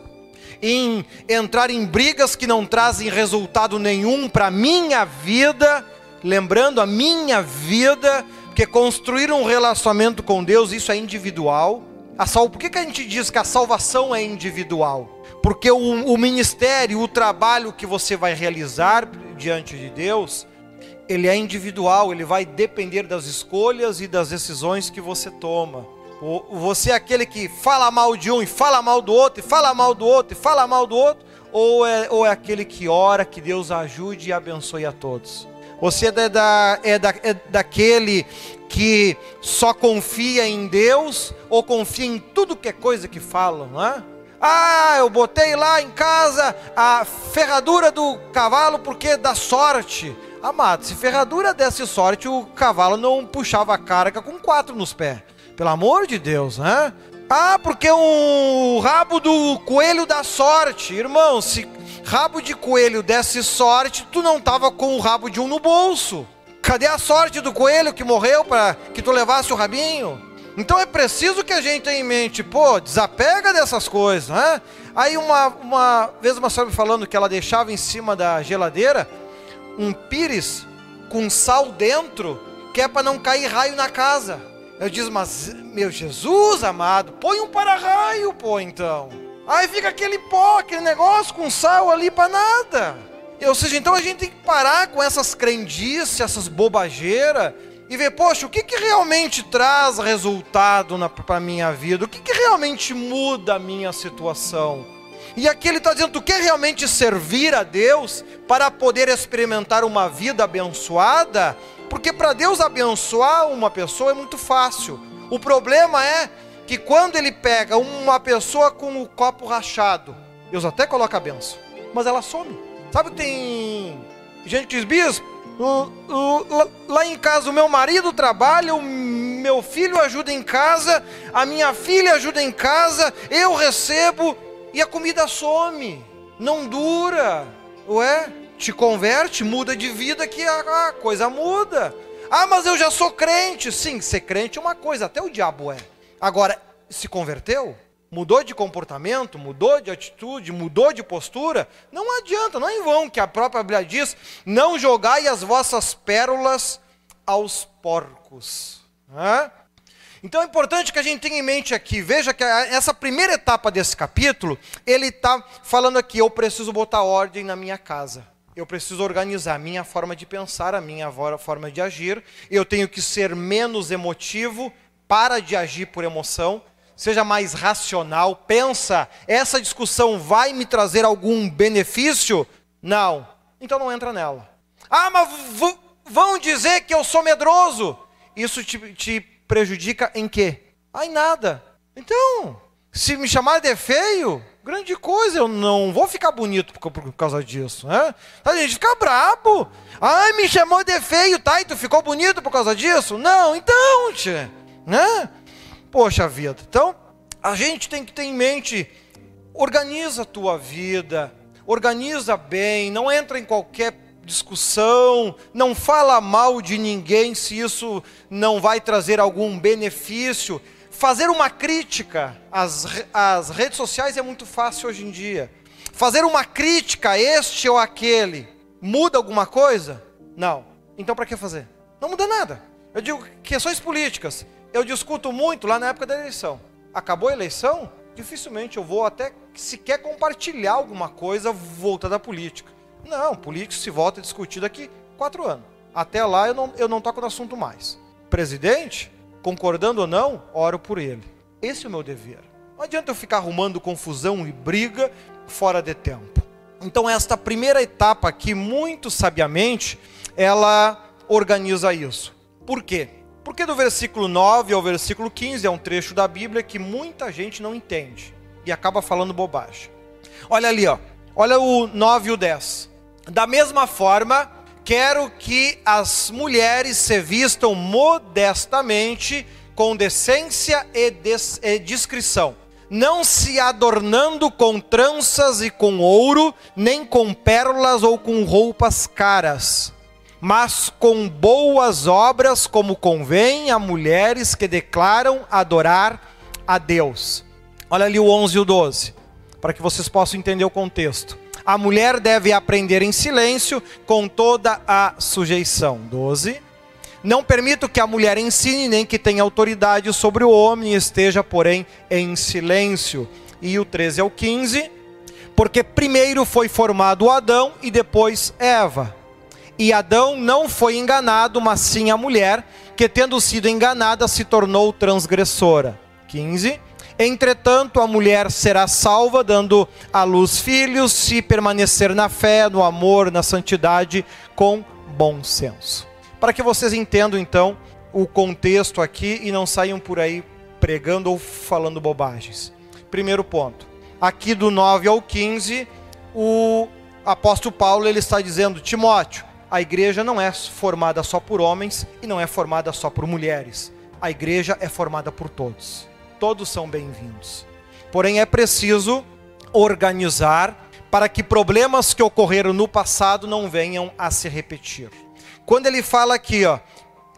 em 0.61 1.05
entrar 1.29 1.69
em 1.69 1.85
brigas 1.85 2.35
que 2.35 2.45
não 2.45 2.65
trazem 2.65 3.07
resultado 3.07 3.79
nenhum 3.79 4.27
para 4.27 4.47
a 4.47 4.51
minha 4.51 5.05
vida, 5.05 5.85
lembrando 6.21 6.81
a 6.81 6.85
minha 6.85 7.41
vida 7.41 8.25
porque 8.47 8.65
construir 8.65 9.31
um 9.31 9.45
relacionamento 9.45 10.21
com 10.21 10.43
Deus, 10.43 10.73
isso 10.73 10.91
é 10.91 10.97
individual. 10.97 11.81
A 12.17 12.27
sal... 12.27 12.49
Por 12.49 12.59
que, 12.59 12.69
que 12.69 12.77
a 12.77 12.83
gente 12.83 13.05
diz 13.05 13.29
que 13.29 13.37
a 13.37 13.45
salvação 13.45 14.13
é 14.13 14.21
individual? 14.21 15.18
Porque 15.41 15.71
o, 15.71 15.77
o 15.77 16.17
ministério, 16.17 16.99
o 16.99 17.07
trabalho 17.07 17.71
que 17.73 17.85
você 17.85 18.15
vai 18.17 18.33
realizar 18.33 19.09
diante 19.37 19.77
de 19.77 19.89
Deus, 19.89 20.45
ele 21.07 21.27
é 21.27 21.35
individual, 21.35 22.11
ele 22.11 22.23
vai 22.23 22.45
depender 22.45 23.03
das 23.03 23.25
escolhas 23.25 24.01
e 24.01 24.07
das 24.07 24.29
decisões 24.29 24.89
que 24.89 25.01
você 25.01 25.31
toma. 25.31 25.85
Você 26.51 26.91
é 26.91 26.95
aquele 26.95 27.25
que 27.25 27.47
fala 27.47 27.89
mal 27.89 28.17
de 28.17 28.29
um 28.29 28.41
e 28.41 28.45
fala 28.45 28.81
mal 28.81 29.01
do 29.01 29.13
outro, 29.13 29.39
e 29.39 29.47
fala 29.47 29.73
mal 29.73 29.95
do 29.95 30.05
outro, 30.05 30.37
e 30.37 30.39
fala 30.39 30.67
mal 30.67 30.85
do 30.85 30.95
outro, 30.95 31.25
ou 31.51 31.85
é, 31.85 32.07
ou 32.11 32.25
é 32.25 32.29
aquele 32.29 32.65
que 32.65 32.89
ora 32.89 33.23
que 33.23 33.39
Deus 33.39 33.71
ajude 33.71 34.29
e 34.29 34.33
abençoe 34.33 34.85
a 34.85 34.91
todos? 34.91 35.47
Você 35.81 36.07
é, 36.07 36.11
da, 36.11 36.79
é, 36.83 36.99
da, 36.99 37.09
é 37.23 37.33
daquele 37.33 38.25
que 38.67 39.15
só 39.41 39.73
confia 39.73 40.45
em 40.45 40.67
Deus 40.67 41.33
ou 41.49 41.63
confia 41.63 42.05
em 42.05 42.19
tudo 42.19 42.55
que 42.55 42.67
é 42.67 42.73
coisa 42.73 43.07
que 43.07 43.21
falam, 43.21 43.67
não 43.67 43.83
é? 43.83 44.03
Ah, 44.41 44.95
eu 44.99 45.09
botei 45.09 45.55
lá 45.55 45.81
em 45.81 45.89
casa 45.89 46.55
a 46.75 47.05
ferradura 47.05 47.91
do 47.91 48.17
cavalo 48.31 48.79
porque 48.79 49.17
dá 49.17 49.35
sorte. 49.35 50.15
Amado, 50.41 50.85
se 50.85 50.95
ferradura 50.95 51.53
desse 51.53 51.85
sorte, 51.85 52.27
o 52.27 52.45
cavalo 52.55 52.95
não 52.95 53.25
puxava 53.25 53.73
a 53.73 53.77
carga 53.77 54.21
com 54.21 54.39
quatro 54.39 54.75
nos 54.75 54.93
pés. 54.93 55.19
Pelo 55.57 55.69
amor 55.69 56.07
de 56.07 56.17
Deus, 56.17 56.57
né? 56.57 56.93
Ah, 57.29 57.59
porque 57.61 57.91
o 57.91 58.79
rabo 58.79 59.19
do 59.19 59.59
coelho 59.59 60.05
dá 60.05 60.23
sorte. 60.23 60.95
Irmão, 60.95 61.41
se 61.41 61.67
rabo 62.05 62.41
de 62.41 62.55
coelho 62.55 63.03
desse 63.03 63.43
sorte, 63.43 64.07
tu 64.11 64.21
não 64.21 64.39
tava 64.39 64.71
com 64.71 64.95
o 64.95 64.99
rabo 64.99 65.29
de 65.29 65.39
um 65.39 65.47
no 65.47 65.59
bolso. 65.59 66.25
Cadê 66.61 66.87
a 66.87 66.97
sorte 66.97 67.41
do 67.41 67.51
coelho 67.51 67.93
que 67.93 68.03
morreu 68.03 68.45
para 68.45 68.75
que 68.93 69.01
tu 69.01 69.11
levasse 69.11 69.51
o 69.51 69.55
rabinho? 69.55 70.28
Então 70.57 70.79
é 70.79 70.85
preciso 70.85 71.43
que 71.43 71.53
a 71.53 71.61
gente 71.61 71.83
tenha 71.83 71.99
em 71.99 72.03
mente, 72.03 72.43
pô, 72.43 72.79
desapega 72.79 73.53
dessas 73.53 73.87
coisas, 73.87 74.29
né? 74.29 74.61
Aí 74.95 75.15
uma, 75.15 75.47
uma 75.47 76.09
vez 76.21 76.37
uma 76.37 76.49
senhora 76.49 76.69
me 76.69 76.75
falando 76.75 77.07
que 77.07 77.15
ela 77.15 77.29
deixava 77.29 77.71
em 77.71 77.77
cima 77.77 78.15
da 78.15 78.41
geladeira 78.41 79.09
um 79.77 79.93
pires 79.93 80.67
com 81.09 81.29
sal 81.29 81.71
dentro, 81.71 82.39
que 82.73 82.81
é 82.81 82.87
para 82.87 83.03
não 83.03 83.17
cair 83.17 83.47
raio 83.47 83.75
na 83.75 83.89
casa. 83.89 84.41
Eu 84.79 84.89
disse, 84.89 85.09
mas 85.09 85.53
meu 85.53 85.89
Jesus 85.89 86.63
amado, 86.63 87.13
põe 87.13 87.39
um 87.39 87.47
para-raio, 87.47 88.33
pô, 88.33 88.59
então. 88.59 89.09
Aí 89.47 89.67
fica 89.67 89.89
aquele 89.89 90.19
pó, 90.19 90.59
aquele 90.59 90.81
negócio 90.81 91.33
com 91.33 91.49
sal 91.49 91.89
ali 91.89 92.11
para 92.11 92.29
nada. 92.29 92.97
Ou 93.47 93.55
seja, 93.55 93.77
então 93.77 93.93
a 93.93 94.01
gente 94.01 94.17
tem 94.17 94.29
que 94.29 94.45
parar 94.45 94.87
com 94.87 95.01
essas 95.01 95.33
crendices, 95.33 96.19
essas 96.19 96.47
bobageiras 96.47 97.53
e 97.89 97.97
ver, 97.97 98.11
poxa, 98.11 98.45
o 98.45 98.49
que, 98.49 98.61
que 98.61 98.77
realmente 98.77 99.41
traz 99.43 99.97
resultado 99.97 100.97
para 101.09 101.37
a 101.37 101.39
minha 101.39 101.71
vida? 101.71 102.05
O 102.05 102.07
que, 102.07 102.19
que 102.19 102.33
realmente 102.33 102.93
muda 102.93 103.55
a 103.55 103.59
minha 103.59 103.91
situação? 103.91 104.85
E 105.35 105.47
aqui 105.47 105.67
ele 105.67 105.77
está 105.79 105.93
dizendo: 105.93 106.11
tu 106.11 106.21
quer 106.21 106.41
realmente 106.41 106.87
servir 106.87 107.55
a 107.55 107.63
Deus 107.63 108.23
para 108.47 108.69
poder 108.69 109.09
experimentar 109.09 109.83
uma 109.83 110.07
vida 110.07 110.43
abençoada? 110.43 111.57
Porque 111.89 112.13
para 112.13 112.33
Deus 112.33 112.61
abençoar 112.61 113.47
uma 113.47 113.71
pessoa 113.71 114.11
é 114.11 114.13
muito 114.13 114.37
fácil. 114.37 114.99
O 115.31 115.39
problema 115.39 116.05
é 116.05 116.29
que 116.67 116.77
quando 116.77 117.15
ele 117.15 117.31
pega 117.31 117.77
uma 117.77 118.19
pessoa 118.19 118.69
com 118.69 119.01
o 119.01 119.07
copo 119.07 119.47
rachado, 119.47 120.15
Deus 120.51 120.63
até 120.63 120.85
coloca 120.85 121.17
a 121.17 121.19
benção, 121.19 121.57
mas 121.93 122.05
ela 122.05 122.21
some. 122.21 122.55
Sabe 122.91 123.09
que 123.09 123.15
tem 123.15 123.99
gente 124.45 124.67
que 124.67 124.75
diz, 124.75 124.85
bispo, 124.85 125.38
lá 126.87 127.05
em 127.05 127.17
casa 127.17 127.49
o 127.49 127.53
meu 127.53 127.67
marido 127.67 128.13
trabalha, 128.13 128.73
o 128.73 128.81
meu 128.81 129.61
filho 129.61 129.99
ajuda 129.99 130.31
em 130.31 130.41
casa, 130.41 131.03
a 131.33 131.45
minha 131.45 131.73
filha 131.73 132.13
ajuda 132.13 132.41
em 132.41 132.51
casa, 132.51 133.13
eu 133.29 133.53
recebo 133.53 134.37
e 134.73 134.81
a 134.81 134.85
comida 134.85 135.27
some, 135.27 136.03
não 136.39 136.65
dura, 136.65 137.45
ué? 137.87 138.31
Te 138.57 138.73
converte, 138.73 139.43
muda 139.43 139.75
de 139.75 139.89
vida 139.89 140.27
que 140.27 140.43
a, 140.43 140.87
a 140.87 140.93
coisa 140.93 141.29
muda. 141.29 141.95
Ah, 142.29 142.45
mas 142.45 142.65
eu 142.65 142.77
já 142.77 142.91
sou 142.91 143.09
crente. 143.09 143.71
Sim, 143.71 144.01
ser 144.01 144.19
crente 144.21 144.57
é 144.57 144.61
uma 144.61 144.75
coisa, 144.75 145.05
até 145.05 145.21
o 145.21 145.29
diabo 145.29 145.71
é. 145.71 145.77
Agora, 146.19 146.61
se 146.89 147.07
converteu? 147.07 147.75
Mudou 148.11 148.43
de 148.43 148.55
comportamento, 148.55 149.37
mudou 149.37 149.79
de 149.79 149.91
atitude, 149.91 150.51
mudou 150.51 150.91
de 150.91 151.03
postura? 151.03 151.69
Não 151.91 152.17
adianta, 152.17 152.59
não 152.59 152.67
é 152.67 152.77
em 152.77 152.83
vão 152.83 153.09
que 153.09 153.19
a 153.19 153.27
própria 153.27 153.61
Bíblia 153.61 153.85
diz: 153.85 154.17
não 154.45 154.79
jogai 154.79 155.27
as 155.27 155.43
vossas 155.43 155.93
pérolas 155.93 156.79
aos 157.25 157.65
porcos. 157.83 158.81
Então 160.23 160.41
é 160.41 160.45
importante 160.45 160.91
que 160.91 160.99
a 160.99 161.03
gente 161.03 161.21
tenha 161.21 161.37
em 161.37 161.43
mente 161.43 161.73
aqui, 161.73 162.01
veja 162.01 162.33
que 162.33 162.43
essa 162.43 162.93
primeira 162.93 163.33
etapa 163.33 163.69
desse 163.69 163.95
capítulo, 163.95 164.57
ele 164.87 165.07
está 165.07 165.43
falando 165.63 165.97
aqui: 165.97 166.17
eu 166.17 166.29
preciso 166.31 166.73
botar 166.73 167.03
ordem 167.03 167.43
na 167.43 167.55
minha 167.55 167.77
casa. 167.77 168.27
Eu 168.55 168.65
preciso 168.65 169.01
organizar 169.03 169.55
a 169.55 169.59
minha 169.59 169.85
forma 169.85 170.15
de 170.15 170.25
pensar, 170.25 170.75
a 170.75 170.81
minha 170.81 171.09
forma 171.37 171.71
de 171.71 171.79
agir. 171.79 172.21
Eu 172.51 172.65
tenho 172.65 172.89
que 172.89 173.01
ser 173.01 173.33
menos 173.33 173.89
emotivo, 173.89 174.73
para 175.07 175.39
de 175.39 175.55
agir 175.55 175.85
por 175.87 176.03
emoção, 176.03 176.61
seja 176.99 177.23
mais 177.23 177.53
racional, 177.53 178.35
pensa, 178.35 179.07
essa 179.25 179.61
discussão 179.61 180.19
vai 180.19 180.51
me 180.51 180.65
trazer 180.65 181.05
algum 181.05 181.49
benefício? 181.49 182.45
Não. 182.81 183.25
Então 183.61 183.79
não 183.79 183.89
entra 183.89 184.11
nela. 184.11 184.49
Ah, 184.89 185.09
mas 185.09 185.29
vão 186.03 186.37
dizer 186.37 186.81
que 186.81 186.93
eu 186.93 187.01
sou 187.05 187.23
medroso. 187.23 187.97
Isso 188.35 188.65
te, 188.65 188.77
te 188.95 189.21
prejudica 189.47 190.11
em 190.13 190.27
quê? 190.27 190.73
Ah, 190.93 191.05
em 191.05 191.09
nada. 191.09 191.63
Então, 191.95 192.61
se 192.91 193.15
me 193.15 193.29
chamar 193.29 193.59
de 193.59 193.73
feio, 193.77 194.43
grande 194.61 194.93
coisa, 194.97 195.37
eu 195.39 195.47
não 195.47 195.93
vou 195.93 196.05
ficar 196.05 196.33
bonito 196.33 196.73
por, 196.73 196.91
por 196.91 197.13
causa 197.13 197.41
disso, 197.41 197.87
né? 197.87 198.13
A 198.43 198.57
gente 198.57 198.73
fica 198.73 198.93
brabo. 198.95 199.71
Ai, 200.01 200.33
me 200.33 200.49
chamou 200.49 200.83
de 200.83 200.99
feio, 200.99 201.39
tá? 201.39 201.61
E 201.61 201.65
tu 201.65 201.77
ficou 201.77 202.01
bonito 202.01 202.41
por 202.41 202.51
causa 202.51 202.75
disso? 202.75 203.17
Não, 203.17 203.55
então, 203.55 204.11
tia 204.13 204.51
né? 204.89 205.29
Poxa 205.91 206.27
vida. 206.27 206.57
Então, 206.67 206.95
a 207.41 207.55
gente 207.55 207.89
tem 207.89 208.05
que 208.05 208.13
ter 208.13 208.23
em 208.23 208.33
mente, 208.33 208.87
organiza 209.53 210.21
a 210.21 210.25
tua 210.25 210.57
vida, 210.57 211.33
organiza 211.65 212.37
bem, 212.37 212.91
não 212.91 213.11
entra 213.11 213.39
em 213.39 213.45
qualquer 213.45 213.93
discussão, 214.23 215.35
não 215.51 215.73
fala 215.73 216.21
mal 216.21 216.61
de 216.61 216.77
ninguém 216.77 217.33
se 217.33 217.57
isso 217.57 218.03
não 218.29 218.61
vai 218.61 218.79
trazer 218.79 219.19
algum 219.19 219.57
benefício. 219.57 220.61
Fazer 220.91 221.29
uma 221.29 221.49
crítica 221.49 222.39
às, 222.51 222.85
às 223.11 223.49
redes 223.49 223.77
sociais 223.77 224.17
é 224.17 224.21
muito 224.21 224.45
fácil 224.45 224.89
hoje 224.89 225.03
em 225.03 225.09
dia. 225.09 225.51
Fazer 225.91 226.23
uma 226.23 226.45
crítica 226.45 227.11
a 227.11 227.19
este 227.19 227.67
ou 227.67 227.77
aquele 227.77 228.47
muda 228.79 229.17
alguma 229.17 229.47
coisa? 229.47 230.03
Não. 230.37 230.65
Então 230.97 231.15
para 231.15 231.25
que 231.25 231.35
fazer? 231.35 231.67
Não 231.99 232.09
muda 232.09 232.27
nada. 232.27 232.61
Eu 232.93 233.01
digo 233.01 233.25
questões 233.41 233.79
políticas 233.79 234.45
eu 234.73 234.83
discuto 234.83 235.31
muito 235.31 235.67
lá 235.67 235.79
na 235.79 235.89
época 235.89 236.05
da 236.05 236.19
eleição. 236.19 236.59
Acabou 236.93 237.29
a 237.29 237.33
eleição, 237.33 237.91
dificilmente 238.15 238.77
eu 238.77 238.83
vou 238.83 239.05
até 239.05 239.33
sequer 239.55 239.99
compartilhar 239.99 240.73
alguma 240.73 241.09
coisa 241.09 241.51
voltada 241.51 242.15
à 242.15 242.19
política. 242.19 242.71
Não, 243.05 243.35
político 243.35 243.81
se 243.81 243.89
volta 243.89 244.19
a 244.19 244.23
discutir 244.23 244.59
daqui 244.59 244.89
quatro 245.17 245.47
anos. 245.47 245.65
Até 245.93 246.23
lá 246.23 246.47
eu 246.47 246.53
não, 246.53 246.73
eu 246.77 246.87
não 246.87 247.01
toco 247.01 247.21
no 247.21 247.27
assunto 247.27 247.57
mais. 247.57 247.99
Presidente, 248.29 249.11
concordando 249.41 250.01
ou 250.01 250.07
não, 250.07 250.43
oro 250.53 250.77
por 250.77 250.97
ele. 250.97 251.23
Esse 251.61 251.85
é 251.85 251.89
o 251.89 251.91
meu 251.91 252.03
dever. 252.03 252.39
Não 252.77 252.83
adianta 252.83 253.11
eu 253.11 253.15
ficar 253.15 253.37
arrumando 253.37 253.81
confusão 253.81 254.47
e 254.47 254.51
briga 254.51 255.11
fora 255.47 255.81
de 255.81 255.93
tempo. 255.93 256.41
Então, 256.81 257.09
esta 257.09 257.35
primeira 257.35 257.81
etapa 257.81 258.29
aqui, 258.29 258.53
muito 258.53 259.11
sabiamente, 259.11 259.99
ela 260.37 261.09
organiza 261.27 261.93
isso. 261.93 262.33
Por 262.65 262.81
quê? 262.81 263.09
Porque 263.49 263.65
do 263.65 263.75
versículo 263.75 264.27
9 264.27 264.75
ao 264.75 264.81
versículo 264.83 265.31
15 265.31 265.65
é 265.65 265.69
um 265.71 265.77
trecho 265.79 266.13
da 266.13 266.27
Bíblia 266.27 266.61
que 266.61 266.77
muita 266.77 267.31
gente 267.31 267.63
não 267.63 267.73
entende 267.73 268.31
e 268.63 268.71
acaba 268.71 269.01
falando 269.01 269.33
bobagem. 269.33 269.89
Olha 270.47 270.69
ali, 270.69 270.85
ó. 270.85 270.99
Olha 271.35 271.59
o 271.59 271.87
9 271.87 272.29
e 272.29 272.31
o 272.31 272.37
10. 272.37 272.87
Da 273.25 273.47
mesma 273.47 273.87
forma, 273.87 274.51
quero 274.85 275.31
que 275.31 275.79
as 275.83 276.29
mulheres 276.29 276.95
se 276.97 277.19
vistam 277.21 277.73
modestamente, 277.73 279.47
com 279.73 279.95
decência 279.95 280.85
e, 280.93 281.11
e 281.63 281.79
discrição 281.79 282.55
não 282.87 283.23
se 283.23 283.59
adornando 283.59 284.49
com 284.49 284.79
tranças 284.79 285.61
e 285.61 285.69
com 285.69 285.99
ouro, 285.99 286.53
nem 286.75 287.05
com 287.05 287.33
pérolas 287.33 288.01
ou 288.01 288.17
com 288.17 288.43
roupas 288.43 289.05
caras, 289.05 289.93
mas 290.41 290.91
com 290.99 291.27
boas 291.27 292.07
obras, 292.07 292.65
como 292.65 292.95
convém 292.95 293.71
a 293.71 293.79
mulheres 293.79 294.55
que 294.55 294.67
declaram 294.67 295.41
adorar 295.51 296.21
a 296.67 296.77
Deus. 296.77 297.43
Olha 297.89 298.05
ali 298.05 298.19
o 298.19 298.29
11 298.29 298.55
e 298.55 298.59
o 298.59 298.65
12, 298.65 299.13
para 299.59 299.73
que 299.73 299.81
vocês 299.81 300.07
possam 300.07 300.39
entender 300.39 300.63
o 300.63 300.69
contexto. 300.69 301.37
A 301.65 301.77
mulher 301.77 302.19
deve 302.19 302.51
aprender 302.51 303.01
em 303.01 303.11
silêncio, 303.11 303.83
com 304.05 304.27
toda 304.27 304.81
a 304.87 305.15
sujeição. 305.19 305.99
12. 306.09 306.61
Não 307.23 307.43
permito 307.43 307.89
que 307.89 307.99
a 307.99 308.07
mulher 308.07 308.37
ensine, 308.37 308.87
nem 308.87 309.05
que 309.05 309.19
tenha 309.19 309.43
autoridade 309.43 310.11
sobre 310.13 310.43
o 310.43 310.49
homem, 310.49 310.93
esteja, 310.93 311.43
porém, 311.43 311.85
em 312.09 312.35
silêncio. 312.35 313.27
E 313.61 313.77
o 313.77 313.83
13 313.83 314.21
ao 314.21 314.31
15, 314.31 314.89
porque 315.55 315.83
primeiro 315.83 316.45
foi 316.45 316.69
formado 316.69 317.29
Adão 317.29 317.73
e 317.81 317.91
depois 317.91 318.53
Eva. 318.57 319.18
E 319.79 319.93
Adão 319.93 320.35
não 320.35 320.69
foi 320.69 320.97
enganado, 320.97 321.59
mas 321.61 321.79
sim 321.79 322.11
a 322.11 322.17
mulher, 322.17 322.67
que 322.95 323.09
tendo 323.09 323.39
sido 323.39 323.67
enganada 323.67 324.27
se 324.27 324.43
tornou 324.43 324.93
transgressora. 324.93 325.99
15. 326.27 326.79
Entretanto, 327.17 327.99
a 327.99 328.05
mulher 328.05 328.51
será 328.51 328.87
salva, 328.87 329.43
dando 329.43 329.87
à 330.13 330.23
luz 330.23 330.59
filhos, 330.59 331.13
se 331.13 331.41
permanecer 331.41 332.13
na 332.13 332.29
fé, 332.29 332.69
no 332.69 332.83
amor, 332.83 333.31
na 333.31 333.41
santidade, 333.41 334.25
com 334.55 334.83
bom 335.17 335.43
senso 335.43 336.09
para 336.39 336.53
que 336.53 336.63
vocês 336.63 336.93
entendam 336.93 337.39
então 337.39 337.77
o 338.13 338.25
contexto 338.25 339.01
aqui 339.01 339.39
e 339.43 339.51
não 339.51 339.65
saiam 339.65 339.99
por 339.99 340.19
aí 340.19 340.43
pregando 340.79 341.29
ou 341.29 341.37
falando 341.37 341.99
bobagens. 341.99 342.73
Primeiro 343.11 343.43
ponto. 343.43 343.85
Aqui 344.21 344.55
do 344.55 344.71
9 344.71 345.07
ao 345.07 345.21
15, 345.21 345.87
o 346.33 346.87
apóstolo 347.25 347.73
Paulo 347.73 348.07
ele 348.07 348.19
está 348.19 348.41
dizendo: 348.41 348.79
Timóteo, 348.79 349.45
a 349.71 349.81
igreja 349.81 350.23
não 350.23 350.41
é 350.41 350.51
formada 350.51 351.21
só 351.21 351.39
por 351.39 351.61
homens 351.61 352.07
e 352.21 352.27
não 352.27 352.39
é 352.39 352.47
formada 352.47 352.91
só 352.91 353.09
por 353.09 353.27
mulheres. 353.27 353.91
A 354.19 354.31
igreja 354.31 354.75
é 354.81 354.89
formada 354.89 355.31
por 355.31 355.47
todos. 355.47 356.07
Todos 356.39 356.69
são 356.69 356.89
bem-vindos. 356.89 357.65
Porém, 358.11 358.39
é 358.39 358.45
preciso 358.45 359.23
organizar 359.71 360.89
para 361.11 361.29
que 361.29 361.43
problemas 361.43 362.13
que 362.13 362.23
ocorreram 362.23 362.73
no 362.73 362.87
passado 362.87 363.45
não 363.45 363.69
venham 363.69 364.11
a 364.17 364.31
se 364.31 364.49
repetir. 364.49 365.11
Quando 365.65 365.85
ele 365.85 366.01
fala 366.01 366.35
aqui, 366.35 366.65
ó, 366.65 366.79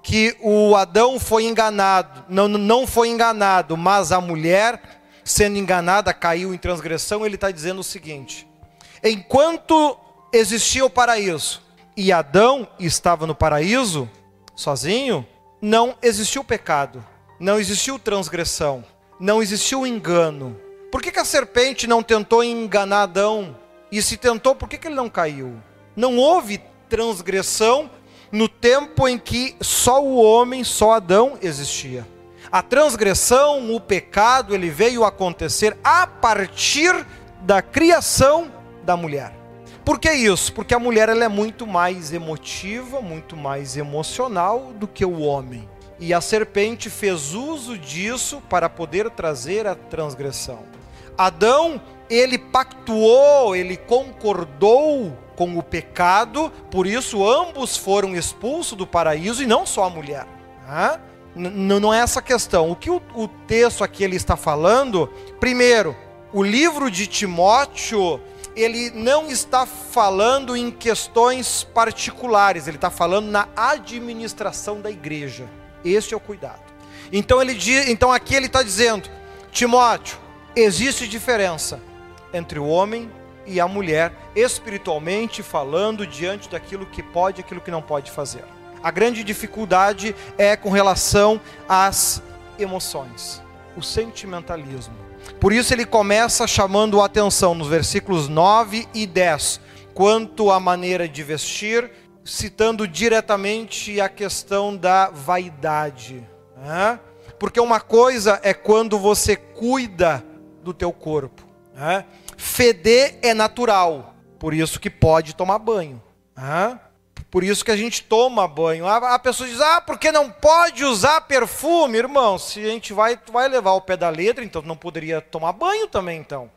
que 0.01 0.35
o 0.39 0.75
Adão 0.75 1.19
foi 1.19 1.43
enganado, 1.43 2.23
não, 2.29 2.47
não 2.47 2.87
foi 2.87 3.09
enganado, 3.09 3.75
mas 3.75 4.11
a 4.11 4.21
mulher, 4.21 4.81
sendo 5.23 5.57
enganada, 5.57 6.13
caiu 6.13 6.53
em 6.53 6.57
transgressão, 6.57 7.25
ele 7.25 7.35
está 7.35 7.51
dizendo 7.51 7.79
o 7.79 7.83
seguinte: 7.83 8.47
enquanto 9.03 9.97
existia 10.31 10.85
o 10.85 10.89
paraíso 10.89 11.61
e 11.95 12.11
Adão 12.11 12.67
estava 12.79 13.27
no 13.27 13.35
paraíso, 13.35 14.09
sozinho, 14.55 15.25
não 15.61 15.95
existiu 16.01 16.43
pecado, 16.43 17.03
não 17.39 17.59
existiu 17.59 17.99
transgressão, 17.99 18.83
não 19.19 19.41
existiu 19.41 19.85
engano. 19.85 20.59
Por 20.91 21.01
que, 21.01 21.11
que 21.11 21.19
a 21.19 21.25
serpente 21.25 21.87
não 21.87 22.01
tentou 22.03 22.43
enganar 22.43 23.03
Adão? 23.03 23.57
E 23.91 24.01
se 24.01 24.17
tentou, 24.17 24.55
por 24.55 24.67
que, 24.67 24.77
que 24.77 24.87
ele 24.87 24.95
não 24.95 25.09
caiu? 25.09 25.55
Não 25.95 26.17
houve 26.17 26.61
transgressão 26.89 27.89
no 28.31 28.47
tempo 28.47 29.07
em 29.07 29.17
que 29.17 29.55
só 29.59 30.03
o 30.03 30.15
homem, 30.15 30.63
só 30.63 30.93
Adão 30.93 31.37
existia. 31.41 32.07
A 32.51 32.61
transgressão, 32.61 33.73
o 33.73 33.79
pecado, 33.79 34.55
ele 34.55 34.69
veio 34.69 35.03
acontecer 35.03 35.77
a 35.83 36.07
partir 36.07 37.05
da 37.41 37.61
criação 37.61 38.51
da 38.83 38.97
mulher. 38.97 39.40
Por 39.83 39.99
que 39.99 40.11
isso? 40.11 40.53
Porque 40.53 40.73
a 40.73 40.79
mulher 40.79 41.09
ela 41.09 41.25
é 41.25 41.27
muito 41.27 41.65
mais 41.65 42.13
emotiva, 42.13 43.01
muito 43.01 43.35
mais 43.35 43.75
emocional 43.75 44.71
do 44.75 44.87
que 44.87 45.03
o 45.03 45.21
homem. 45.21 45.67
E 45.99 46.13
a 46.13 46.21
serpente 46.21 46.89
fez 46.89 47.33
uso 47.33 47.77
disso 47.77 48.41
para 48.49 48.69
poder 48.69 49.09
trazer 49.09 49.67
a 49.67 49.75
transgressão. 49.75 50.59
Adão, 51.17 51.81
ele 52.09 52.37
pactuou, 52.37 53.55
ele 53.55 53.77
concordou 53.77 55.17
com 55.35 55.57
o 55.57 55.63
pecado, 55.63 56.51
por 56.69 56.85
isso 56.85 57.27
ambos 57.27 57.77
foram 57.77 58.15
expulsos 58.15 58.77
do 58.77 58.85
paraíso 58.85 59.41
e 59.41 59.47
não 59.47 59.65
só 59.65 59.85
a 59.85 59.89
mulher. 59.89 60.27
Né? 60.67 60.99
Não 61.35 61.93
é 61.93 61.99
essa 61.99 62.21
questão. 62.21 62.69
O 62.69 62.75
que 62.75 62.89
o, 62.89 63.01
o 63.15 63.27
texto 63.27 63.83
aqui 63.83 64.03
ele 64.03 64.15
está 64.15 64.35
falando, 64.35 65.07
primeiro, 65.39 65.95
o 66.33 66.43
livro 66.43 66.91
de 66.91 67.07
Timóteo, 67.07 68.19
ele 68.55 68.91
não 68.91 69.29
está 69.29 69.65
falando 69.65 70.55
em 70.55 70.71
questões 70.71 71.63
particulares, 71.63 72.67
ele 72.67 72.77
está 72.77 72.89
falando 72.89 73.27
na 73.29 73.47
administração 73.55 74.81
da 74.81 74.91
igreja. 74.91 75.47
Esse 75.83 76.13
é 76.13 76.17
o 76.17 76.19
cuidado. 76.19 76.61
Então 77.11 77.41
ele 77.41 77.57
então 77.89 78.11
aqui 78.11 78.35
ele 78.35 78.45
está 78.45 78.63
dizendo, 78.63 79.09
Timóteo, 79.51 80.17
existe 80.55 81.07
diferença 81.07 81.79
entre 82.33 82.59
o 82.59 82.67
homem 82.67 83.11
e 83.45 83.59
a 83.59 83.67
mulher, 83.67 84.13
espiritualmente 84.35 85.41
falando, 85.41 86.05
diante 86.05 86.49
daquilo 86.49 86.85
que 86.85 87.01
pode 87.01 87.41
e 87.41 87.43
aquilo 87.43 87.61
que 87.61 87.71
não 87.71 87.81
pode 87.81 88.11
fazer. 88.11 88.43
A 88.83 88.91
grande 88.91 89.23
dificuldade 89.23 90.15
é 90.37 90.55
com 90.55 90.69
relação 90.69 91.39
às 91.67 92.21
emoções, 92.57 93.41
o 93.75 93.81
sentimentalismo. 93.81 95.10
Por 95.39 95.51
isso 95.51 95.73
ele 95.73 95.85
começa 95.85 96.45
chamando 96.45 97.01
a 97.01 97.05
atenção 97.05 97.55
nos 97.55 97.67
versículos 97.67 98.27
9 98.27 98.87
e 98.93 99.07
10, 99.07 99.59
quanto 99.93 100.51
à 100.51 100.59
maneira 100.59 101.07
de 101.07 101.23
vestir, 101.23 101.91
citando 102.23 102.87
diretamente 102.87 103.99
a 103.99 104.07
questão 104.07 104.75
da 104.75 105.09
vaidade. 105.09 106.27
Né? 106.57 106.99
Porque 107.39 107.59
uma 107.59 107.79
coisa 107.79 108.39
é 108.43 108.53
quando 108.53 108.99
você 108.99 109.35
cuida 109.35 110.23
do 110.63 110.73
teu 110.73 110.91
corpo. 110.91 111.43
Né? 111.73 112.05
Feder 112.37 113.17
é 113.21 113.33
natural, 113.33 114.15
por 114.37 114.53
isso 114.53 114.79
que 114.79 114.89
pode 114.89 115.35
tomar 115.35 115.59
banho. 115.59 116.01
Por 117.31 117.45
isso 117.45 117.63
que 117.63 117.71
a 117.71 117.77
gente 117.77 118.03
toma 118.03 118.45
banho. 118.45 118.85
A 118.85 119.17
pessoa 119.17 119.47
diz, 119.47 119.61
ah, 119.61 119.79
porque 119.79 120.11
não 120.11 120.29
pode 120.29 120.83
usar 120.83 121.21
perfume? 121.21 121.97
Irmão, 121.97 122.37
se 122.37 122.59
a 122.59 122.69
gente 122.69 122.91
vai, 122.91 123.17
vai 123.31 123.47
levar 123.47 123.71
o 123.71 123.81
pé 123.81 123.95
da 123.95 124.09
letra, 124.09 124.43
então 124.43 124.61
não 124.61 124.75
poderia 124.75 125.21
tomar 125.21 125.53
banho 125.53 125.87
também, 125.87 126.19
então. 126.19 126.51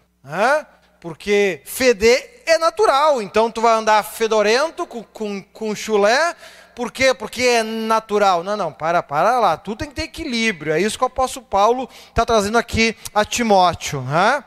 Porque 1.01 1.63
feder 1.65 2.43
é 2.45 2.59
natural, 2.59 3.23
então 3.23 3.51
tu 3.51 3.61
vai 3.61 3.75
andar 3.75 4.03
fedorento 4.03 4.85
com, 4.85 5.05
com, 5.05 5.41
com 5.41 5.75
chulé, 5.77 6.35
por 6.75 6.91
quê? 6.91 7.15
Porque 7.15 7.43
é 7.43 7.63
natural. 7.63 8.43
Não, 8.43 8.57
não, 8.57 8.73
para, 8.73 9.03
para 9.03 9.39
lá. 9.39 9.57
Tudo 9.57 9.79
tem 9.79 9.89
que 9.89 9.95
ter 9.95 10.03
equilíbrio. 10.03 10.73
É 10.73 10.81
isso 10.81 10.99
que 10.99 11.05
o 11.05 11.07
apóstolo 11.07 11.47
Paulo 11.47 11.89
está 12.09 12.27
trazendo 12.27 12.59
aqui 12.59 12.97
a 13.15 13.25
Timóteo. 13.25 14.01
Né? 14.03 14.43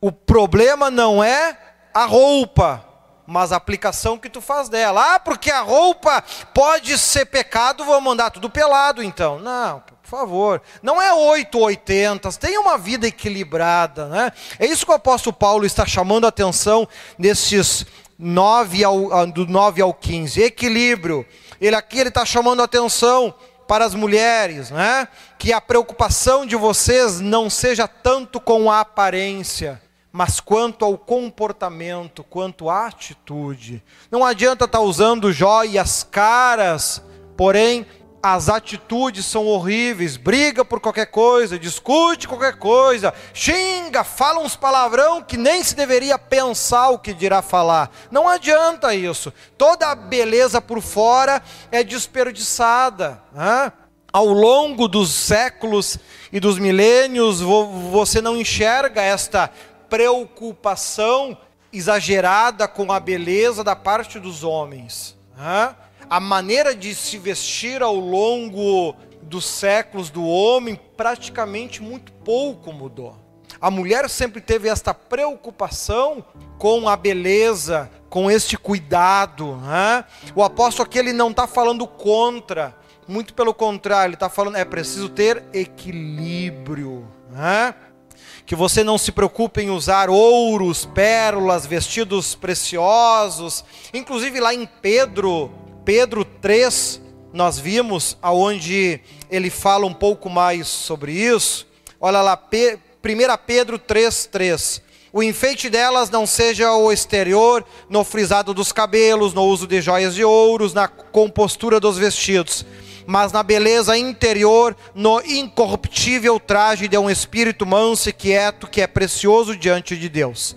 O 0.00 0.12
problema 0.12 0.90
não 0.90 1.24
é 1.24 1.56
a 1.94 2.04
roupa, 2.04 2.84
mas 3.26 3.52
a 3.52 3.56
aplicação 3.56 4.18
que 4.18 4.30
tu 4.30 4.40
faz 4.40 4.68
dela. 4.68 5.14
Ah, 5.14 5.20
porque 5.20 5.50
a 5.50 5.60
roupa 5.60 6.22
pode 6.54 6.96
ser 6.98 7.26
pecado, 7.26 7.84
vou 7.84 8.00
mandar 8.00 8.30
tudo 8.30 8.48
pelado 8.48 9.02
então. 9.02 9.38
Não, 9.38 9.80
por 9.80 10.08
favor. 10.08 10.62
Não 10.82 11.00
é 11.00 11.12
8 11.12 11.58
ou 11.58 11.64
80, 11.64 12.30
tenha 12.32 12.60
uma 12.60 12.78
vida 12.78 13.06
equilibrada, 13.06 14.06
né? 14.06 14.32
É 14.58 14.66
isso 14.66 14.86
que 14.86 14.92
o 14.92 14.94
apóstolo 14.94 15.34
Paulo 15.34 15.66
está 15.66 15.84
chamando 15.84 16.24
a 16.24 16.28
atenção 16.28 16.88
nesses 17.18 17.84
9 18.18 18.84
ao, 18.84 19.12
ah, 19.12 19.24
do 19.24 19.46
9 19.46 19.82
ao 19.82 19.92
15. 19.92 20.40
Equilíbrio. 20.42 21.26
Ele 21.60 21.74
aqui 21.74 21.98
ele 21.98 22.10
está 22.10 22.24
chamando 22.24 22.60
a 22.60 22.64
atenção 22.64 23.34
para 23.66 23.84
as 23.84 23.94
mulheres, 23.94 24.70
né? 24.70 25.08
Que 25.38 25.52
a 25.52 25.60
preocupação 25.60 26.46
de 26.46 26.54
vocês 26.54 27.20
não 27.20 27.50
seja 27.50 27.88
tanto 27.88 28.40
com 28.40 28.70
a 28.70 28.80
aparência, 28.80 29.80
mas 30.16 30.40
quanto 30.40 30.82
ao 30.82 30.96
comportamento, 30.96 32.24
quanto 32.24 32.70
à 32.70 32.86
atitude. 32.86 33.84
Não 34.10 34.24
adianta 34.24 34.64
estar 34.64 34.78
tá 34.78 34.82
usando 34.82 35.30
joias 35.30 36.02
caras, 36.10 37.02
porém 37.36 37.84
as 38.22 38.48
atitudes 38.48 39.26
são 39.26 39.46
horríveis, 39.46 40.16
briga 40.16 40.64
por 40.64 40.80
qualquer 40.80 41.04
coisa, 41.04 41.58
discute 41.58 42.26
qualquer 42.26 42.56
coisa, 42.56 43.12
xinga, 43.34 44.02
fala 44.02 44.40
uns 44.40 44.56
palavrão 44.56 45.22
que 45.22 45.36
nem 45.36 45.62
se 45.62 45.76
deveria 45.76 46.18
pensar 46.18 46.88
o 46.88 46.98
que 46.98 47.12
dirá 47.12 47.42
falar. 47.42 47.90
Não 48.10 48.26
adianta 48.26 48.94
isso. 48.94 49.30
Toda 49.58 49.88
a 49.88 49.94
beleza 49.94 50.62
por 50.62 50.80
fora 50.80 51.42
é 51.70 51.84
desperdiçada. 51.84 53.20
Né? 53.34 53.70
Ao 54.10 54.24
longo 54.24 54.88
dos 54.88 55.12
séculos 55.12 55.98
e 56.32 56.40
dos 56.40 56.58
milênios, 56.58 57.42
você 57.42 58.22
não 58.22 58.34
enxerga 58.34 59.02
esta 59.02 59.52
preocupação 59.88 61.36
exagerada 61.72 62.66
com 62.66 62.92
a 62.92 63.00
beleza 63.00 63.62
da 63.62 63.76
parte 63.76 64.18
dos 64.18 64.44
homens. 64.44 65.16
Né? 65.36 65.74
a 66.08 66.20
maneira 66.20 66.74
de 66.74 66.94
se 66.94 67.18
vestir 67.18 67.82
ao 67.82 67.96
longo 67.96 68.94
dos 69.22 69.44
séculos 69.44 70.08
do 70.08 70.24
homem 70.24 70.80
praticamente 70.96 71.82
muito 71.82 72.12
pouco 72.12 72.72
mudou. 72.72 73.16
A 73.60 73.70
mulher 73.70 74.08
sempre 74.08 74.40
teve 74.40 74.68
esta 74.68 74.92
preocupação 74.92 76.24
com 76.58 76.88
a 76.88 76.96
beleza, 76.96 77.90
com 78.08 78.30
este 78.30 78.56
cuidado. 78.56 79.56
Né? 79.56 80.04
O 80.34 80.42
apóstolo 80.42 80.86
aqui 80.86 80.98
ele 80.98 81.12
não 81.12 81.30
está 81.30 81.46
falando 81.46 81.86
contra, 81.86 82.76
muito 83.08 83.34
pelo 83.34 83.54
contrário, 83.54 84.08
ele 84.08 84.14
está 84.14 84.28
falando 84.28 84.56
é 84.56 84.64
preciso 84.64 85.08
ter 85.08 85.42
equilíbrio. 85.52 87.08
Né? 87.30 87.74
Que 88.46 88.54
você 88.54 88.84
não 88.84 88.96
se 88.96 89.10
preocupe 89.10 89.60
em 89.60 89.70
usar 89.70 90.08
ouros, 90.08 90.86
pérolas, 90.86 91.66
vestidos 91.66 92.34
preciosos. 92.34 93.64
Inclusive 93.92 94.38
lá 94.38 94.54
em 94.54 94.64
Pedro, 94.80 95.50
Pedro 95.84 96.24
3, 96.24 97.02
nós 97.32 97.58
vimos 97.58 98.16
aonde 98.22 99.00
ele 99.28 99.50
fala 99.50 99.84
um 99.84 99.92
pouco 99.92 100.30
mais 100.30 100.68
sobre 100.68 101.12
isso. 101.12 101.66
Olha 102.00 102.22
lá, 102.22 102.40
1 102.40 102.78
Pedro 103.44 103.78
3, 103.78 104.26
3. 104.26 104.82
O 105.12 105.22
enfeite 105.22 105.70
delas 105.70 106.10
não 106.10 106.26
seja 106.26 106.72
o 106.74 106.92
exterior, 106.92 107.64
no 107.88 108.04
frisado 108.04 108.52
dos 108.52 108.70
cabelos, 108.70 109.32
no 109.32 109.44
uso 109.44 109.66
de 109.66 109.80
joias 109.80 110.14
de 110.14 110.22
ouros, 110.22 110.74
na 110.74 110.86
compostura 110.86 111.80
dos 111.80 111.96
vestidos, 111.96 112.66
mas 113.06 113.32
na 113.32 113.42
beleza 113.42 113.96
interior, 113.96 114.76
no 114.94 115.20
incorruptível 115.20 116.40
traje 116.40 116.88
de 116.88 116.98
um 116.98 117.08
espírito 117.08 117.64
manso 117.64 118.08
e 118.08 118.12
quieto, 118.12 118.66
que 118.66 118.80
é 118.80 118.86
precioso 118.86 119.56
diante 119.56 119.96
de 119.96 120.08
Deus 120.08 120.56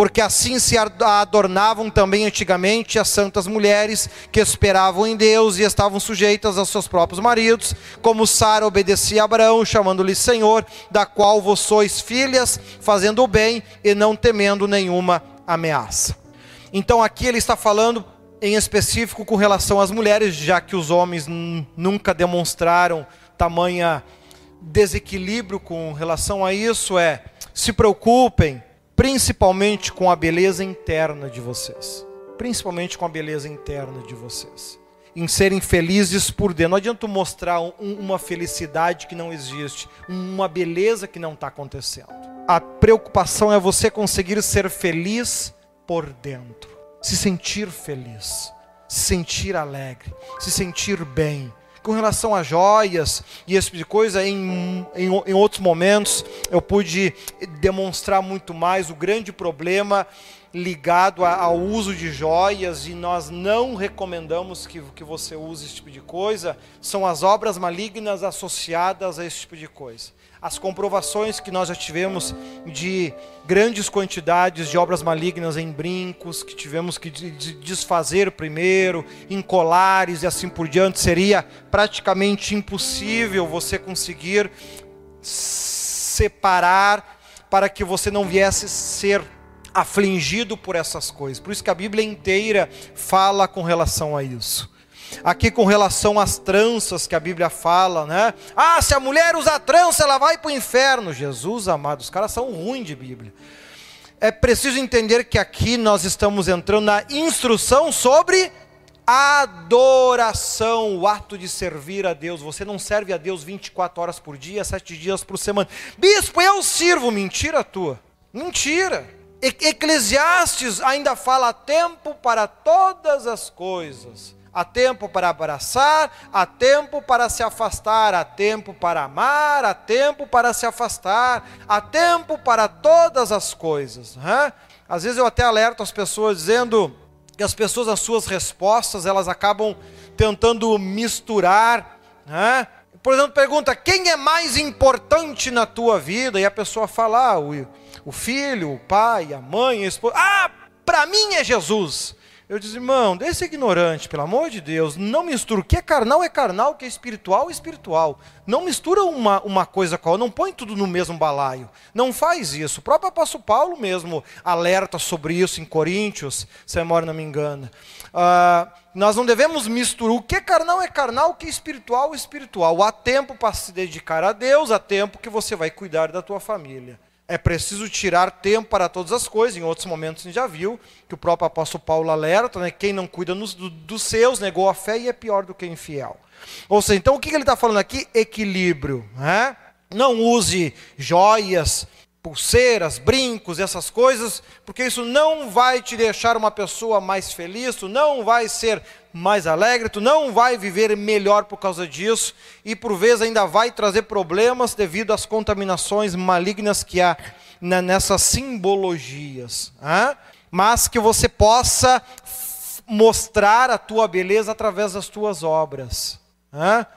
porque 0.00 0.22
assim 0.22 0.58
se 0.58 0.78
adornavam 0.78 1.90
também 1.90 2.24
antigamente 2.24 2.98
as 2.98 3.06
santas 3.06 3.46
mulheres 3.46 4.08
que 4.32 4.40
esperavam 4.40 5.06
em 5.06 5.14
Deus 5.14 5.58
e 5.58 5.62
estavam 5.62 6.00
sujeitas 6.00 6.56
aos 6.56 6.70
seus 6.70 6.88
próprios 6.88 7.20
maridos, 7.20 7.74
como 8.00 8.26
Sara 8.26 8.66
obedecia 8.66 9.20
a 9.20 9.24
Abraão, 9.26 9.62
chamando-lhe 9.62 10.14
Senhor, 10.14 10.64
da 10.90 11.04
qual 11.04 11.42
vós 11.42 11.60
sois 11.60 12.00
filhas, 12.00 12.58
fazendo 12.80 13.22
o 13.22 13.26
bem 13.28 13.62
e 13.84 13.94
não 13.94 14.16
temendo 14.16 14.66
nenhuma 14.66 15.22
ameaça. 15.46 16.16
Então 16.72 17.02
aqui 17.02 17.26
ele 17.26 17.36
está 17.36 17.54
falando 17.54 18.02
em 18.40 18.54
específico 18.54 19.24
com 19.24 19.36
relação 19.36 19.80
às 19.80 19.90
mulheres, 19.90 20.34
já 20.34 20.60
que 20.60 20.74
os 20.74 20.90
homens 20.90 21.26
nunca 21.76 22.14
demonstraram 22.14 23.06
tamanha 23.36 24.02
desequilíbrio 24.60 25.58
com 25.58 25.92
relação 25.92 26.44
a 26.44 26.52
isso, 26.52 26.98
é 26.98 27.22
se 27.54 27.72
preocupem 27.72 28.62
principalmente 28.94 29.92
com 29.92 30.10
a 30.10 30.16
beleza 30.16 30.62
interna 30.62 31.30
de 31.30 31.40
vocês. 31.40 32.06
Principalmente 32.36 32.98
com 32.98 33.06
a 33.06 33.08
beleza 33.08 33.48
interna 33.48 34.02
de 34.06 34.14
vocês. 34.14 34.78
Em 35.16 35.26
serem 35.26 35.60
felizes 35.60 36.30
por 36.30 36.52
dentro. 36.52 36.70
Não 36.70 36.76
adianta 36.76 37.06
mostrar 37.06 37.60
um, 37.60 37.72
uma 37.80 38.18
felicidade 38.18 39.06
que 39.06 39.14
não 39.14 39.32
existe, 39.32 39.88
uma 40.08 40.46
beleza 40.48 41.06
que 41.06 41.18
não 41.18 41.32
está 41.32 41.48
acontecendo. 41.48 42.08
A 42.46 42.60
preocupação 42.60 43.52
é 43.52 43.58
você 43.58 43.90
conseguir 43.90 44.42
ser 44.42 44.68
feliz 44.68 45.54
por 45.86 46.06
dentro, 46.12 46.69
se 47.00 47.16
sentir 47.16 47.68
feliz, 47.68 48.52
se 48.88 49.00
sentir 49.00 49.56
alegre, 49.56 50.12
se 50.38 50.50
sentir 50.50 51.04
bem, 51.04 51.52
com 51.82 51.92
relação 51.92 52.34
a 52.34 52.42
joias 52.42 53.22
e 53.46 53.56
esse 53.56 53.66
tipo 53.66 53.78
de 53.78 53.84
coisa, 53.84 54.26
em, 54.26 54.86
em, 54.94 55.06
em 55.06 55.34
outros 55.34 55.60
momentos 55.60 56.24
eu 56.50 56.60
pude 56.60 57.14
demonstrar 57.60 58.20
muito 58.22 58.52
mais 58.52 58.90
o 58.90 58.94
grande 58.94 59.32
problema 59.32 60.06
ligado 60.52 61.24
ao 61.24 61.56
uso 61.56 61.94
de 61.94 62.12
joias 62.12 62.86
e 62.86 62.90
nós 62.90 63.30
não 63.30 63.76
recomendamos 63.76 64.66
que, 64.66 64.82
que 64.94 65.04
você 65.04 65.36
use 65.36 65.64
esse 65.64 65.76
tipo 65.76 65.90
de 65.90 66.00
coisa, 66.00 66.58
são 66.82 67.06
as 67.06 67.22
obras 67.22 67.56
malignas 67.56 68.22
associadas 68.22 69.18
a 69.18 69.24
esse 69.24 69.40
tipo 69.40 69.56
de 69.56 69.68
coisa 69.68 70.19
as 70.42 70.58
comprovações 70.58 71.38
que 71.38 71.50
nós 71.50 71.68
já 71.68 71.74
tivemos 71.74 72.34
de 72.66 73.12
grandes 73.46 73.88
quantidades 73.88 74.68
de 74.68 74.78
obras 74.78 75.02
malignas 75.02 75.56
em 75.56 75.70
brincos, 75.70 76.42
que 76.42 76.56
tivemos 76.56 76.96
que 76.96 77.10
desfazer 77.10 78.32
primeiro, 78.32 79.04
em 79.28 79.42
colares 79.42 80.22
e 80.22 80.26
assim 80.26 80.48
por 80.48 80.66
diante, 80.66 80.98
seria 80.98 81.42
praticamente 81.70 82.54
impossível 82.54 83.46
você 83.46 83.78
conseguir 83.78 84.50
separar 85.20 87.20
para 87.50 87.68
que 87.68 87.84
você 87.84 88.10
não 88.10 88.26
viesse 88.26 88.68
ser 88.68 89.22
afligido 89.74 90.56
por 90.56 90.74
essas 90.74 91.10
coisas. 91.10 91.38
Por 91.38 91.52
isso 91.52 91.62
que 91.62 91.70
a 91.70 91.74
Bíblia 91.74 92.04
inteira 92.04 92.68
fala 92.94 93.46
com 93.46 93.62
relação 93.62 94.16
a 94.16 94.22
isso. 94.22 94.70
Aqui 95.24 95.50
com 95.50 95.64
relação 95.64 96.18
às 96.18 96.38
tranças 96.38 97.06
que 97.06 97.14
a 97.14 97.20
Bíblia 97.20 97.50
fala, 97.50 98.06
né? 98.06 98.34
Ah, 98.56 98.80
se 98.80 98.94
a 98.94 99.00
mulher 99.00 99.36
usa 99.36 99.58
trança, 99.58 100.04
ela 100.04 100.18
vai 100.18 100.38
para 100.38 100.48
o 100.48 100.52
inferno. 100.52 101.12
Jesus 101.12 101.68
amado, 101.68 102.00
os 102.00 102.10
caras 102.10 102.32
são 102.32 102.52
ruins 102.52 102.86
de 102.86 102.94
Bíblia. 102.94 103.32
É 104.20 104.30
preciso 104.30 104.78
entender 104.78 105.24
que 105.24 105.38
aqui 105.38 105.76
nós 105.76 106.04
estamos 106.04 106.46
entrando 106.46 106.84
na 106.84 107.04
instrução 107.08 107.90
sobre 107.90 108.52
adoração, 109.06 110.98
o 110.98 111.06
ato 111.08 111.36
de 111.36 111.48
servir 111.48 112.06
a 112.06 112.14
Deus. 112.14 112.40
Você 112.40 112.64
não 112.64 112.78
serve 112.78 113.12
a 113.12 113.16
Deus 113.16 113.42
24 113.42 114.00
horas 114.00 114.20
por 114.20 114.36
dia, 114.36 114.62
7 114.62 114.96
dias 114.96 115.24
por 115.24 115.36
semana. 115.36 115.68
Bispo, 115.98 116.40
eu 116.40 116.62
sirvo. 116.62 117.10
Mentira 117.10 117.64
tua. 117.64 117.98
Mentira. 118.32 119.08
Eclesiastes 119.42 120.80
ainda 120.80 121.16
fala 121.16 121.52
tempo 121.52 122.14
para 122.14 122.46
todas 122.46 123.26
as 123.26 123.50
coisas. 123.50 124.34
Há 124.52 124.64
tempo 124.64 125.08
para 125.08 125.28
abraçar, 125.28 126.10
há 126.32 126.44
tempo 126.44 127.00
para 127.00 127.28
se 127.28 127.42
afastar, 127.42 128.14
há 128.14 128.24
tempo 128.24 128.74
para 128.74 129.04
amar, 129.04 129.64
há 129.64 129.74
tempo 129.74 130.26
para 130.26 130.52
se 130.52 130.66
afastar, 130.66 131.48
há 131.68 131.80
tempo 131.80 132.36
para 132.36 132.66
todas 132.66 133.30
as 133.30 133.54
coisas. 133.54 134.16
Né? 134.16 134.52
Às 134.88 135.04
vezes 135.04 135.18
eu 135.18 135.26
até 135.26 135.44
alerto 135.44 135.84
as 135.84 135.92
pessoas 135.92 136.38
dizendo 136.38 136.96
que 137.36 137.44
as 137.44 137.54
pessoas, 137.54 137.86
as 137.86 138.00
suas 138.00 138.26
respostas, 138.26 139.06
elas 139.06 139.28
acabam 139.28 139.76
tentando 140.16 140.76
misturar. 140.78 141.98
Né? 142.26 142.66
Por 143.02 143.14
exemplo, 143.14 143.32
pergunta: 143.32 143.74
quem 143.76 144.10
é 144.10 144.16
mais 144.16 144.56
importante 144.56 145.50
na 145.50 145.64
tua 145.64 145.98
vida? 145.98 146.40
E 146.40 146.44
a 146.44 146.50
pessoa 146.50 146.88
fala: 146.88 147.32
ah, 147.32 147.38
o, 147.38 147.66
o 148.04 148.12
filho, 148.12 148.74
o 148.74 148.78
pai, 148.80 149.32
a 149.32 149.40
mãe, 149.40 149.84
a 149.84 149.88
esposa. 149.88 150.14
Ah, 150.16 150.50
para 150.84 151.06
mim 151.06 151.34
é 151.34 151.44
Jesus. 151.44 152.14
Eu 152.50 152.58
disse, 152.58 152.74
irmão, 152.74 153.16
desse 153.16 153.44
ignorante, 153.44 154.08
pelo 154.08 154.24
amor 154.24 154.50
de 154.50 154.60
Deus, 154.60 154.96
não 154.96 155.22
mistura. 155.22 155.60
O 155.60 155.64
que 155.64 155.76
é 155.76 155.80
carnal 155.80 156.20
é 156.20 156.28
carnal, 156.28 156.72
o 156.72 156.74
que 156.74 156.84
é 156.84 156.88
espiritual 156.88 157.48
é 157.48 157.52
espiritual. 157.52 158.18
Não 158.44 158.64
mistura 158.64 159.04
uma, 159.04 159.40
uma 159.42 159.64
coisa 159.64 159.96
com 159.96 160.08
a 160.08 160.12
outra, 160.12 160.26
não 160.26 160.32
põe 160.32 160.52
tudo 160.52 160.74
no 160.74 160.84
mesmo 160.84 161.16
balaio. 161.16 161.70
Não 161.94 162.12
faz 162.12 162.52
isso. 162.52 162.80
O 162.80 162.82
próprio 162.82 163.08
apóstolo 163.08 163.44
Paulo 163.44 163.78
mesmo 163.78 164.24
alerta 164.42 164.98
sobre 164.98 165.34
isso 165.34 165.60
em 165.60 165.64
Coríntios, 165.64 166.44
se 166.66 166.76
a 166.80 166.82
memória 166.82 167.06
não 167.06 167.14
me 167.14 167.22
engana. 167.22 167.70
Uh, 168.06 168.68
nós 168.96 169.14
não 169.14 169.24
devemos 169.24 169.68
misturar. 169.68 170.16
O 170.16 170.20
que 170.20 170.34
é 170.34 170.40
carnal 170.40 170.82
é 170.82 170.88
carnal, 170.88 171.30
o 171.30 171.34
que 171.34 171.46
é 171.46 171.48
espiritual 171.48 172.14
é 172.14 172.16
espiritual. 172.16 172.82
Há 172.82 172.90
tempo 172.90 173.36
para 173.36 173.54
se 173.54 173.70
dedicar 173.70 174.24
a 174.24 174.32
Deus, 174.32 174.72
há 174.72 174.78
tempo 174.80 175.18
que 175.18 175.28
você 175.28 175.54
vai 175.54 175.70
cuidar 175.70 176.10
da 176.10 176.20
tua 176.20 176.40
família 176.40 176.98
é 177.30 177.38
preciso 177.38 177.88
tirar 177.88 178.28
tempo 178.28 178.68
para 178.68 178.88
todas 178.88 179.12
as 179.12 179.28
coisas. 179.28 179.56
Em 179.56 179.62
outros 179.62 179.86
momentos 179.86 180.24
a 180.24 180.28
gente 180.28 180.34
já 180.34 180.48
viu 180.48 180.80
que 181.08 181.14
o 181.14 181.16
próprio 181.16 181.46
apóstolo 181.46 181.82
Paulo 181.84 182.10
alerta, 182.10 182.58
né? 182.58 182.72
quem 182.72 182.92
não 182.92 183.06
cuida 183.06 183.36
nos, 183.36 183.54
do, 183.54 183.70
dos 183.70 184.02
seus 184.02 184.40
negou 184.40 184.68
a 184.68 184.74
fé 184.74 184.98
e 184.98 185.08
é 185.08 185.12
pior 185.12 185.44
do 185.44 185.54
que 185.54 185.64
infiel. 185.64 186.18
Ou 186.68 186.82
seja, 186.82 186.98
então 186.98 187.14
o 187.14 187.20
que 187.20 187.28
ele 187.28 187.44
está 187.44 187.54
falando 187.54 187.78
aqui? 187.78 188.08
Equilíbrio. 188.12 189.08
Né? 189.16 189.56
Não 189.94 190.20
use 190.20 190.74
joias, 190.98 191.86
pulseiras, 192.22 192.98
brincos, 192.98 193.58
essas 193.58 193.88
coisas, 193.88 194.42
porque 194.66 194.84
isso 194.84 195.04
não 195.04 195.50
vai 195.50 195.80
te 195.80 195.96
deixar 195.96 196.36
uma 196.36 196.50
pessoa 196.50 197.00
mais 197.00 197.32
feliz, 197.32 197.76
tu 197.76 197.88
não 197.88 198.24
vai 198.24 198.46
ser 198.48 198.82
mais 199.12 199.46
alegre, 199.46 199.88
tu 199.88 200.00
não 200.00 200.32
vai 200.32 200.58
viver 200.58 200.94
melhor 200.96 201.44
por 201.44 201.56
causa 201.56 201.86
disso, 201.86 202.34
e 202.64 202.76
por 202.76 202.94
vezes 202.94 203.22
ainda 203.22 203.46
vai 203.46 203.70
trazer 203.72 204.02
problemas 204.02 204.74
devido 204.74 205.12
às 205.12 205.24
contaminações 205.24 206.14
malignas 206.14 206.84
que 206.84 207.00
há 207.00 207.16
nessas 207.60 208.22
simbologias. 208.22 209.72
Mas 210.50 210.88
que 210.88 210.98
você 210.98 211.28
possa 211.28 212.02
mostrar 212.86 213.70
a 213.70 213.78
tua 213.78 214.06
beleza 214.06 214.52
através 214.52 214.92
das 214.92 215.08
tuas 215.08 215.42
obras. 215.42 216.20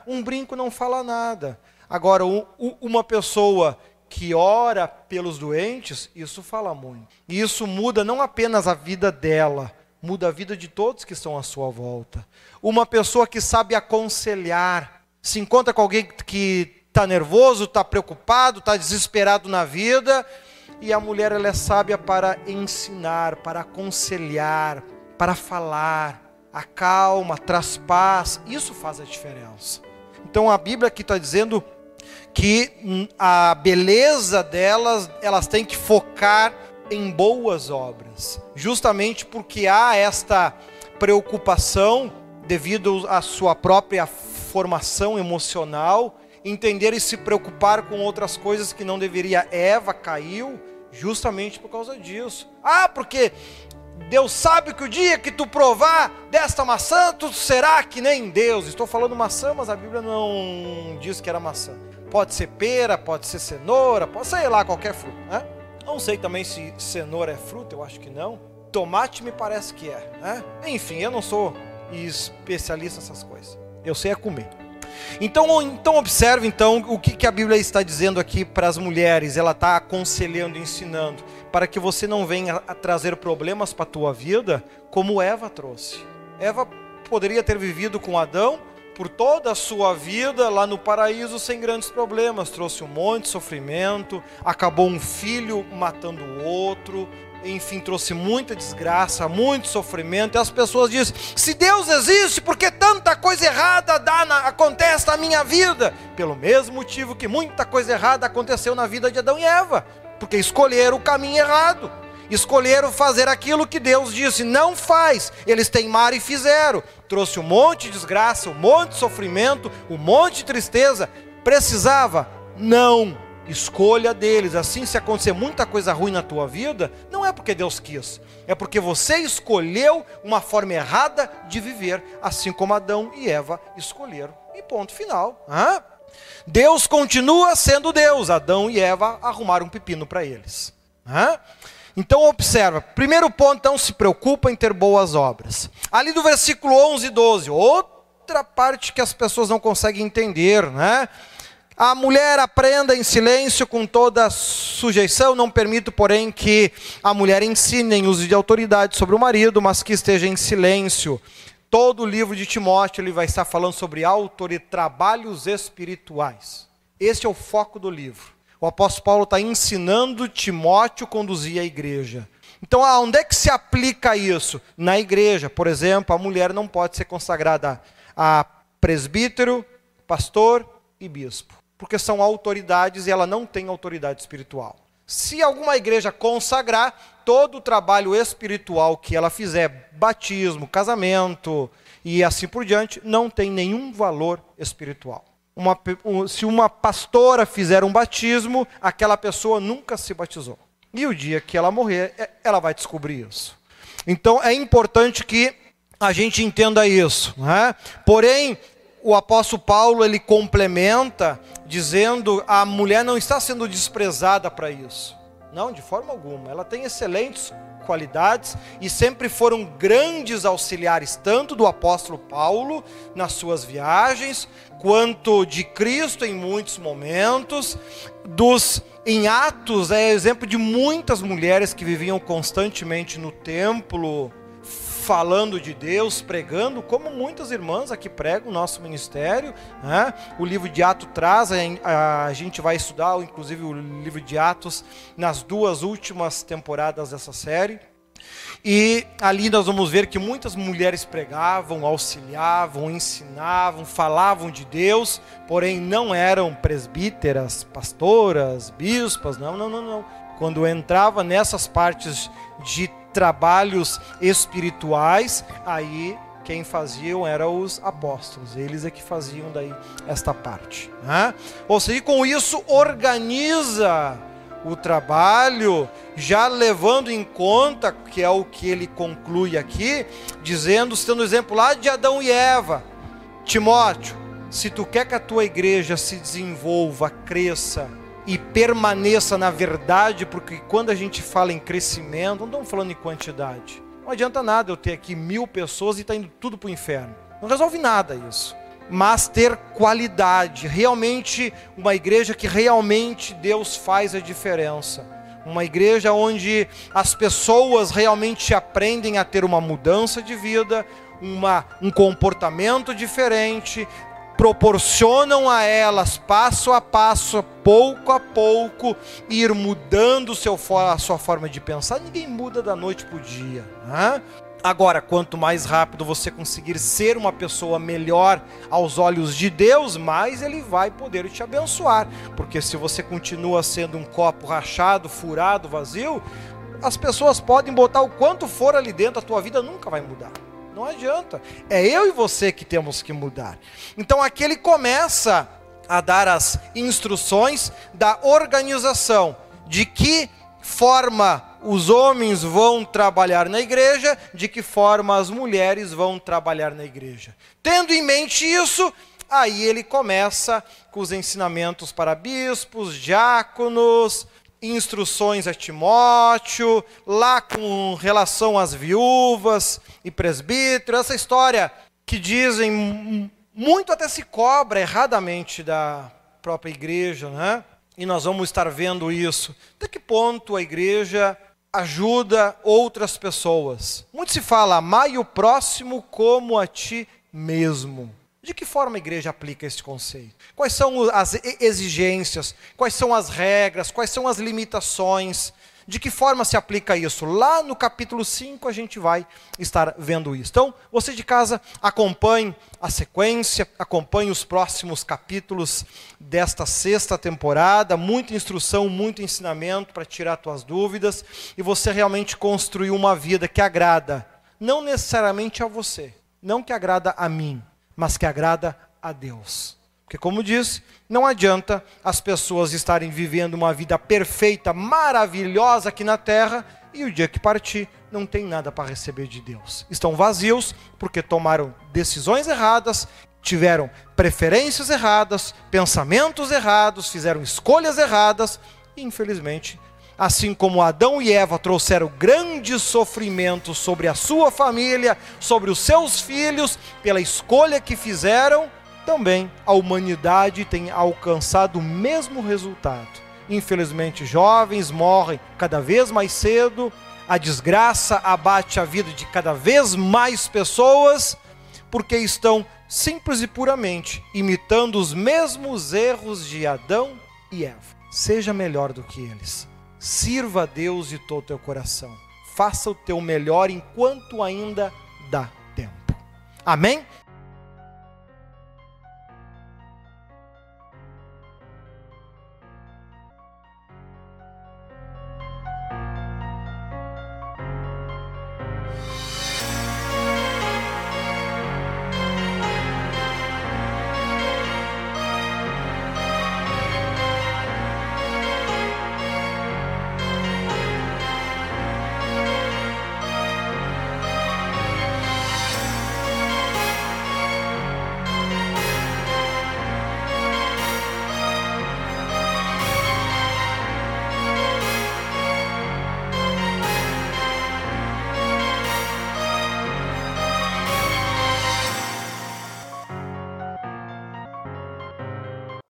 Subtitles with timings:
[0.05, 1.57] Um brinco não fala nada.
[1.89, 2.23] Agora,
[2.81, 3.77] uma pessoa
[4.13, 7.07] que ora pelos doentes, isso fala muito.
[7.27, 11.35] E isso muda não apenas a vida dela, muda a vida de todos que estão
[11.35, 12.23] à sua volta.
[12.61, 18.77] Uma pessoa que sabe aconselhar, se encontra com alguém que está nervoso, está preocupado, está
[18.77, 20.23] desesperado na vida,
[20.79, 24.83] e a mulher ela é sábia para ensinar, para aconselhar,
[25.17, 26.21] para falar,
[26.53, 29.81] acalma, traz paz, isso faz a diferença.
[30.23, 31.63] Então a Bíblia aqui está dizendo
[32.33, 36.53] que hum, a beleza delas, elas têm que focar
[36.89, 40.53] em boas obras, justamente porque há esta
[40.99, 42.11] preocupação
[42.45, 48.99] devido à sua própria formação emocional, entender e se preocupar com outras coisas que não
[48.99, 49.47] deveria.
[49.51, 50.59] Eva caiu
[50.91, 52.49] justamente por causa disso.
[52.63, 53.31] Ah, porque
[54.09, 58.67] Deus sabe que o dia que tu provar desta maçã, tu será que nem Deus.
[58.67, 61.73] Estou falando maçã, mas a Bíblia não diz que era maçã.
[62.13, 65.43] Pode ser pera, pode ser cenoura, pode ser lá qualquer fruta, né?
[65.83, 68.39] Não sei também se cenoura é fruta, eu acho que não.
[68.71, 70.43] Tomate me parece que é, né?
[70.67, 71.55] Enfim, eu não sou
[71.91, 73.57] especialista nessas coisas.
[73.83, 74.47] Eu sei é comer.
[75.19, 79.35] Então, então observe então o que, que a Bíblia está dizendo aqui para as mulheres.
[79.35, 84.13] Ela está aconselhando, ensinando, para que você não venha a trazer problemas para a tua
[84.13, 85.97] vida, como Eva trouxe.
[86.39, 86.67] Eva
[87.09, 88.59] poderia ter vivido com Adão
[88.95, 92.49] por toda a sua vida lá no paraíso sem grandes problemas.
[92.49, 97.09] Trouxe um monte de sofrimento, acabou um filho matando o outro,
[97.43, 100.37] enfim, trouxe muita desgraça, muito sofrimento.
[100.37, 105.07] E as pessoas dizem: se Deus existe, por que tanta coisa errada dá na, acontece
[105.07, 105.93] na minha vida?
[106.15, 109.85] Pelo mesmo motivo que muita coisa errada aconteceu na vida de Adão e Eva,
[110.19, 111.91] porque escolheram o caminho errado
[112.29, 115.31] escolheram fazer aquilo que Deus disse, não faz.
[115.45, 116.83] Eles teimaram e fizeram.
[117.13, 121.07] Trouxe um monte de desgraça, um monte de sofrimento, um monte de tristeza.
[121.43, 122.27] Precisava?
[122.57, 123.15] Não.
[123.47, 124.55] Escolha deles.
[124.55, 128.55] Assim, se acontecer muita coisa ruim na tua vida, não é porque Deus quis, é
[128.55, 134.33] porque você escolheu uma forma errada de viver, assim como Adão e Eva escolheram.
[134.55, 135.45] E ponto final.
[135.47, 135.83] Hã?
[136.47, 138.31] Deus continua sendo Deus.
[138.31, 140.73] Adão e Eva arrumaram um pepino para eles.
[141.07, 141.37] Hã?
[141.95, 145.69] Então observa, primeiro ponto, não se preocupa em ter boas obras.
[145.91, 151.07] Ali do versículo 11 e 12, outra parte que as pessoas não conseguem entender, né?
[151.77, 156.71] A mulher aprenda em silêncio com toda sujeição, não permito, porém, que
[157.03, 161.21] a mulher ensine em uso de autoridade sobre o marido, mas que esteja em silêncio.
[161.69, 166.67] Todo o livro de Timóteo ele vai estar falando sobre autoridade, trabalhos espirituais.
[166.99, 171.65] Este é o foco do livro o apóstolo Paulo está ensinando Timóteo a conduzir a
[171.65, 172.25] igreja.
[172.61, 174.61] Então, aonde é que se aplica isso?
[174.77, 177.81] Na igreja, por exemplo, a mulher não pode ser consagrada
[178.15, 178.45] a
[178.79, 179.65] presbítero,
[180.07, 180.65] pastor
[180.97, 184.77] e bispo, porque são autoridades e ela não tem autoridade espiritual.
[185.05, 191.69] Se alguma igreja consagrar, todo o trabalho espiritual que ela fizer, batismo, casamento
[192.05, 195.77] e assim por diante, não tem nenhum valor espiritual uma,
[196.27, 200.57] se uma pastora fizer um batismo, aquela pessoa nunca se batizou.
[200.93, 203.57] E o dia que ela morrer, é, ela vai descobrir isso.
[204.05, 205.53] Então é importante que
[205.99, 207.33] a gente entenda isso.
[207.37, 207.73] Né?
[208.05, 208.57] Porém,
[209.01, 215.15] o apóstolo Paulo ele complementa dizendo a mulher não está sendo desprezada para isso.
[215.53, 216.49] Não, de forma alguma.
[216.49, 222.83] Ela tem excelentes qualidades e sempre foram grandes auxiliares, tanto do apóstolo Paulo
[223.15, 224.47] nas suas viagens,
[224.79, 227.77] quanto de Cristo em muitos momentos,
[228.25, 234.31] dos em Atos é exemplo de muitas mulheres que viviam constantemente no templo,
[235.03, 239.53] falando de Deus, pregando, como muitas irmãs aqui pregam o nosso ministério.
[239.83, 240.13] Né?
[240.39, 244.83] O livro de Atos traz, a, gente vai estudar, inclusive, o livro de Atos
[245.17, 247.79] nas duas últimas temporadas dessa série.
[248.63, 255.81] E ali nós vamos ver que muitas mulheres pregavam, auxiliavam, ensinavam, falavam de Deus, porém
[255.81, 260.05] não eram presbíteras, pastoras, bispas, não, não, não, não.
[260.37, 262.31] Quando entrava nessas partes
[262.63, 269.73] de trabalhos espirituais, aí quem faziam eram os apóstolos, eles é que faziam daí
[270.07, 270.91] esta parte.
[271.03, 271.33] Né?
[271.67, 274.17] Ou seja, com isso organiza
[274.65, 280.05] o trabalho, já levando em conta, que é o que ele conclui aqui,
[280.41, 282.83] dizendo, citando o exemplo lá de Adão e Eva,
[283.45, 284.15] Timóteo,
[284.49, 287.89] se tu quer que a tua igreja se desenvolva, cresça,
[288.25, 292.95] e permaneça na verdade, porque quando a gente fala em crescimento, não estamos falando em
[292.95, 293.83] quantidade.
[294.03, 297.15] Não adianta nada eu ter aqui mil pessoas e está indo tudo para o inferno.
[297.41, 298.55] Não resolve nada isso.
[298.89, 305.05] mas ter qualidade, realmente uma igreja que realmente Deus faz a diferença.
[305.45, 310.85] Uma igreja onde as pessoas realmente aprendem a ter uma mudança de vida,
[311.21, 313.87] uma, um comportamento diferente,
[314.37, 318.95] proporcionam a elas passo a passo, pouco a pouco,
[319.29, 321.99] ir mudando seu, a sua forma de pensar.
[321.99, 323.63] Ninguém muda da noite para o dia.
[323.85, 324.21] Né?
[324.63, 330.41] Agora, quanto mais rápido você conseguir ser uma pessoa melhor aos olhos de Deus, mais
[330.41, 332.07] Ele vai poder te abençoar.
[332.37, 336.23] Porque se você continua sendo um copo rachado, furado, vazio,
[336.81, 340.31] as pessoas podem botar o quanto for ali dentro, a tua vida nunca vai mudar.
[340.75, 341.41] Não adianta.
[341.69, 343.57] É eu e você que temos que mudar.
[343.97, 345.47] Então aqui ele começa
[345.87, 349.35] a dar as instruções da organização,
[349.67, 350.29] de que
[350.61, 356.83] forma os homens vão trabalhar na igreja, de que forma as mulheres vão trabalhar na
[356.83, 357.35] igreja.
[357.61, 358.91] Tendo em mente isso,
[359.29, 364.27] aí ele começa com os ensinamentos para bispos, diáconos,
[364.63, 371.71] instruções a Timóteo, lá com relação às viúvas e presbíteros, essa história
[372.05, 376.11] que dizem muito até se cobra erradamente da
[376.41, 377.63] própria igreja, né?
[377.97, 379.55] E nós vamos estar vendo isso.
[379.77, 381.37] Até que ponto a igreja
[381.71, 384.05] ajuda outras pessoas?
[384.11, 388.13] Muito se fala, amai o próximo como a ti mesmo.
[388.43, 390.35] De que forma a igreja aplica esse conceito?
[390.53, 392.53] Quais são as exigências?
[392.75, 393.89] Quais são as regras?
[393.89, 395.53] Quais são as limitações?
[395.87, 397.25] De que forma se aplica isso?
[397.25, 399.25] Lá no capítulo 5 a gente vai
[399.57, 400.51] estar vendo isso.
[400.51, 405.85] Então, você de casa, acompanhe a sequência, acompanhe os próximos capítulos
[406.19, 407.95] desta sexta temporada.
[407.95, 411.23] Muita instrução, muito ensinamento para tirar tuas dúvidas
[411.57, 414.27] e você realmente construir uma vida que agrada,
[414.59, 417.63] não necessariamente a você, não que agrada a mim,
[417.95, 419.77] mas que agrada a Deus.
[420.05, 426.17] Porque, como disse, não adianta as pessoas estarem vivendo uma vida perfeita, maravilhosa aqui na
[426.17, 429.87] terra, e o dia que partir não tem nada para receber de Deus.
[429.89, 433.07] Estão vazios porque tomaram decisões erradas,
[433.41, 438.59] tiveram preferências erradas, pensamentos errados, fizeram escolhas erradas,
[438.95, 439.79] e infelizmente,
[440.17, 446.19] assim como Adão e Eva trouxeram grandes sofrimentos sobre a sua família, sobre os seus
[446.19, 448.69] filhos, pela escolha que fizeram,
[449.05, 453.07] também a humanidade tem alcançado o mesmo resultado.
[453.49, 456.91] Infelizmente, jovens morrem cada vez mais cedo,
[457.27, 461.37] a desgraça abate a vida de cada vez mais pessoas,
[461.91, 467.13] porque estão simples e puramente imitando os mesmos erros de Adão
[467.51, 467.93] e Eva.
[468.11, 469.72] Seja melhor do que eles.
[470.03, 472.13] Sirva a Deus de todo o teu coração.
[472.55, 474.91] Faça o teu melhor enquanto ainda
[475.31, 475.93] dá tempo.
[476.65, 477.05] Amém?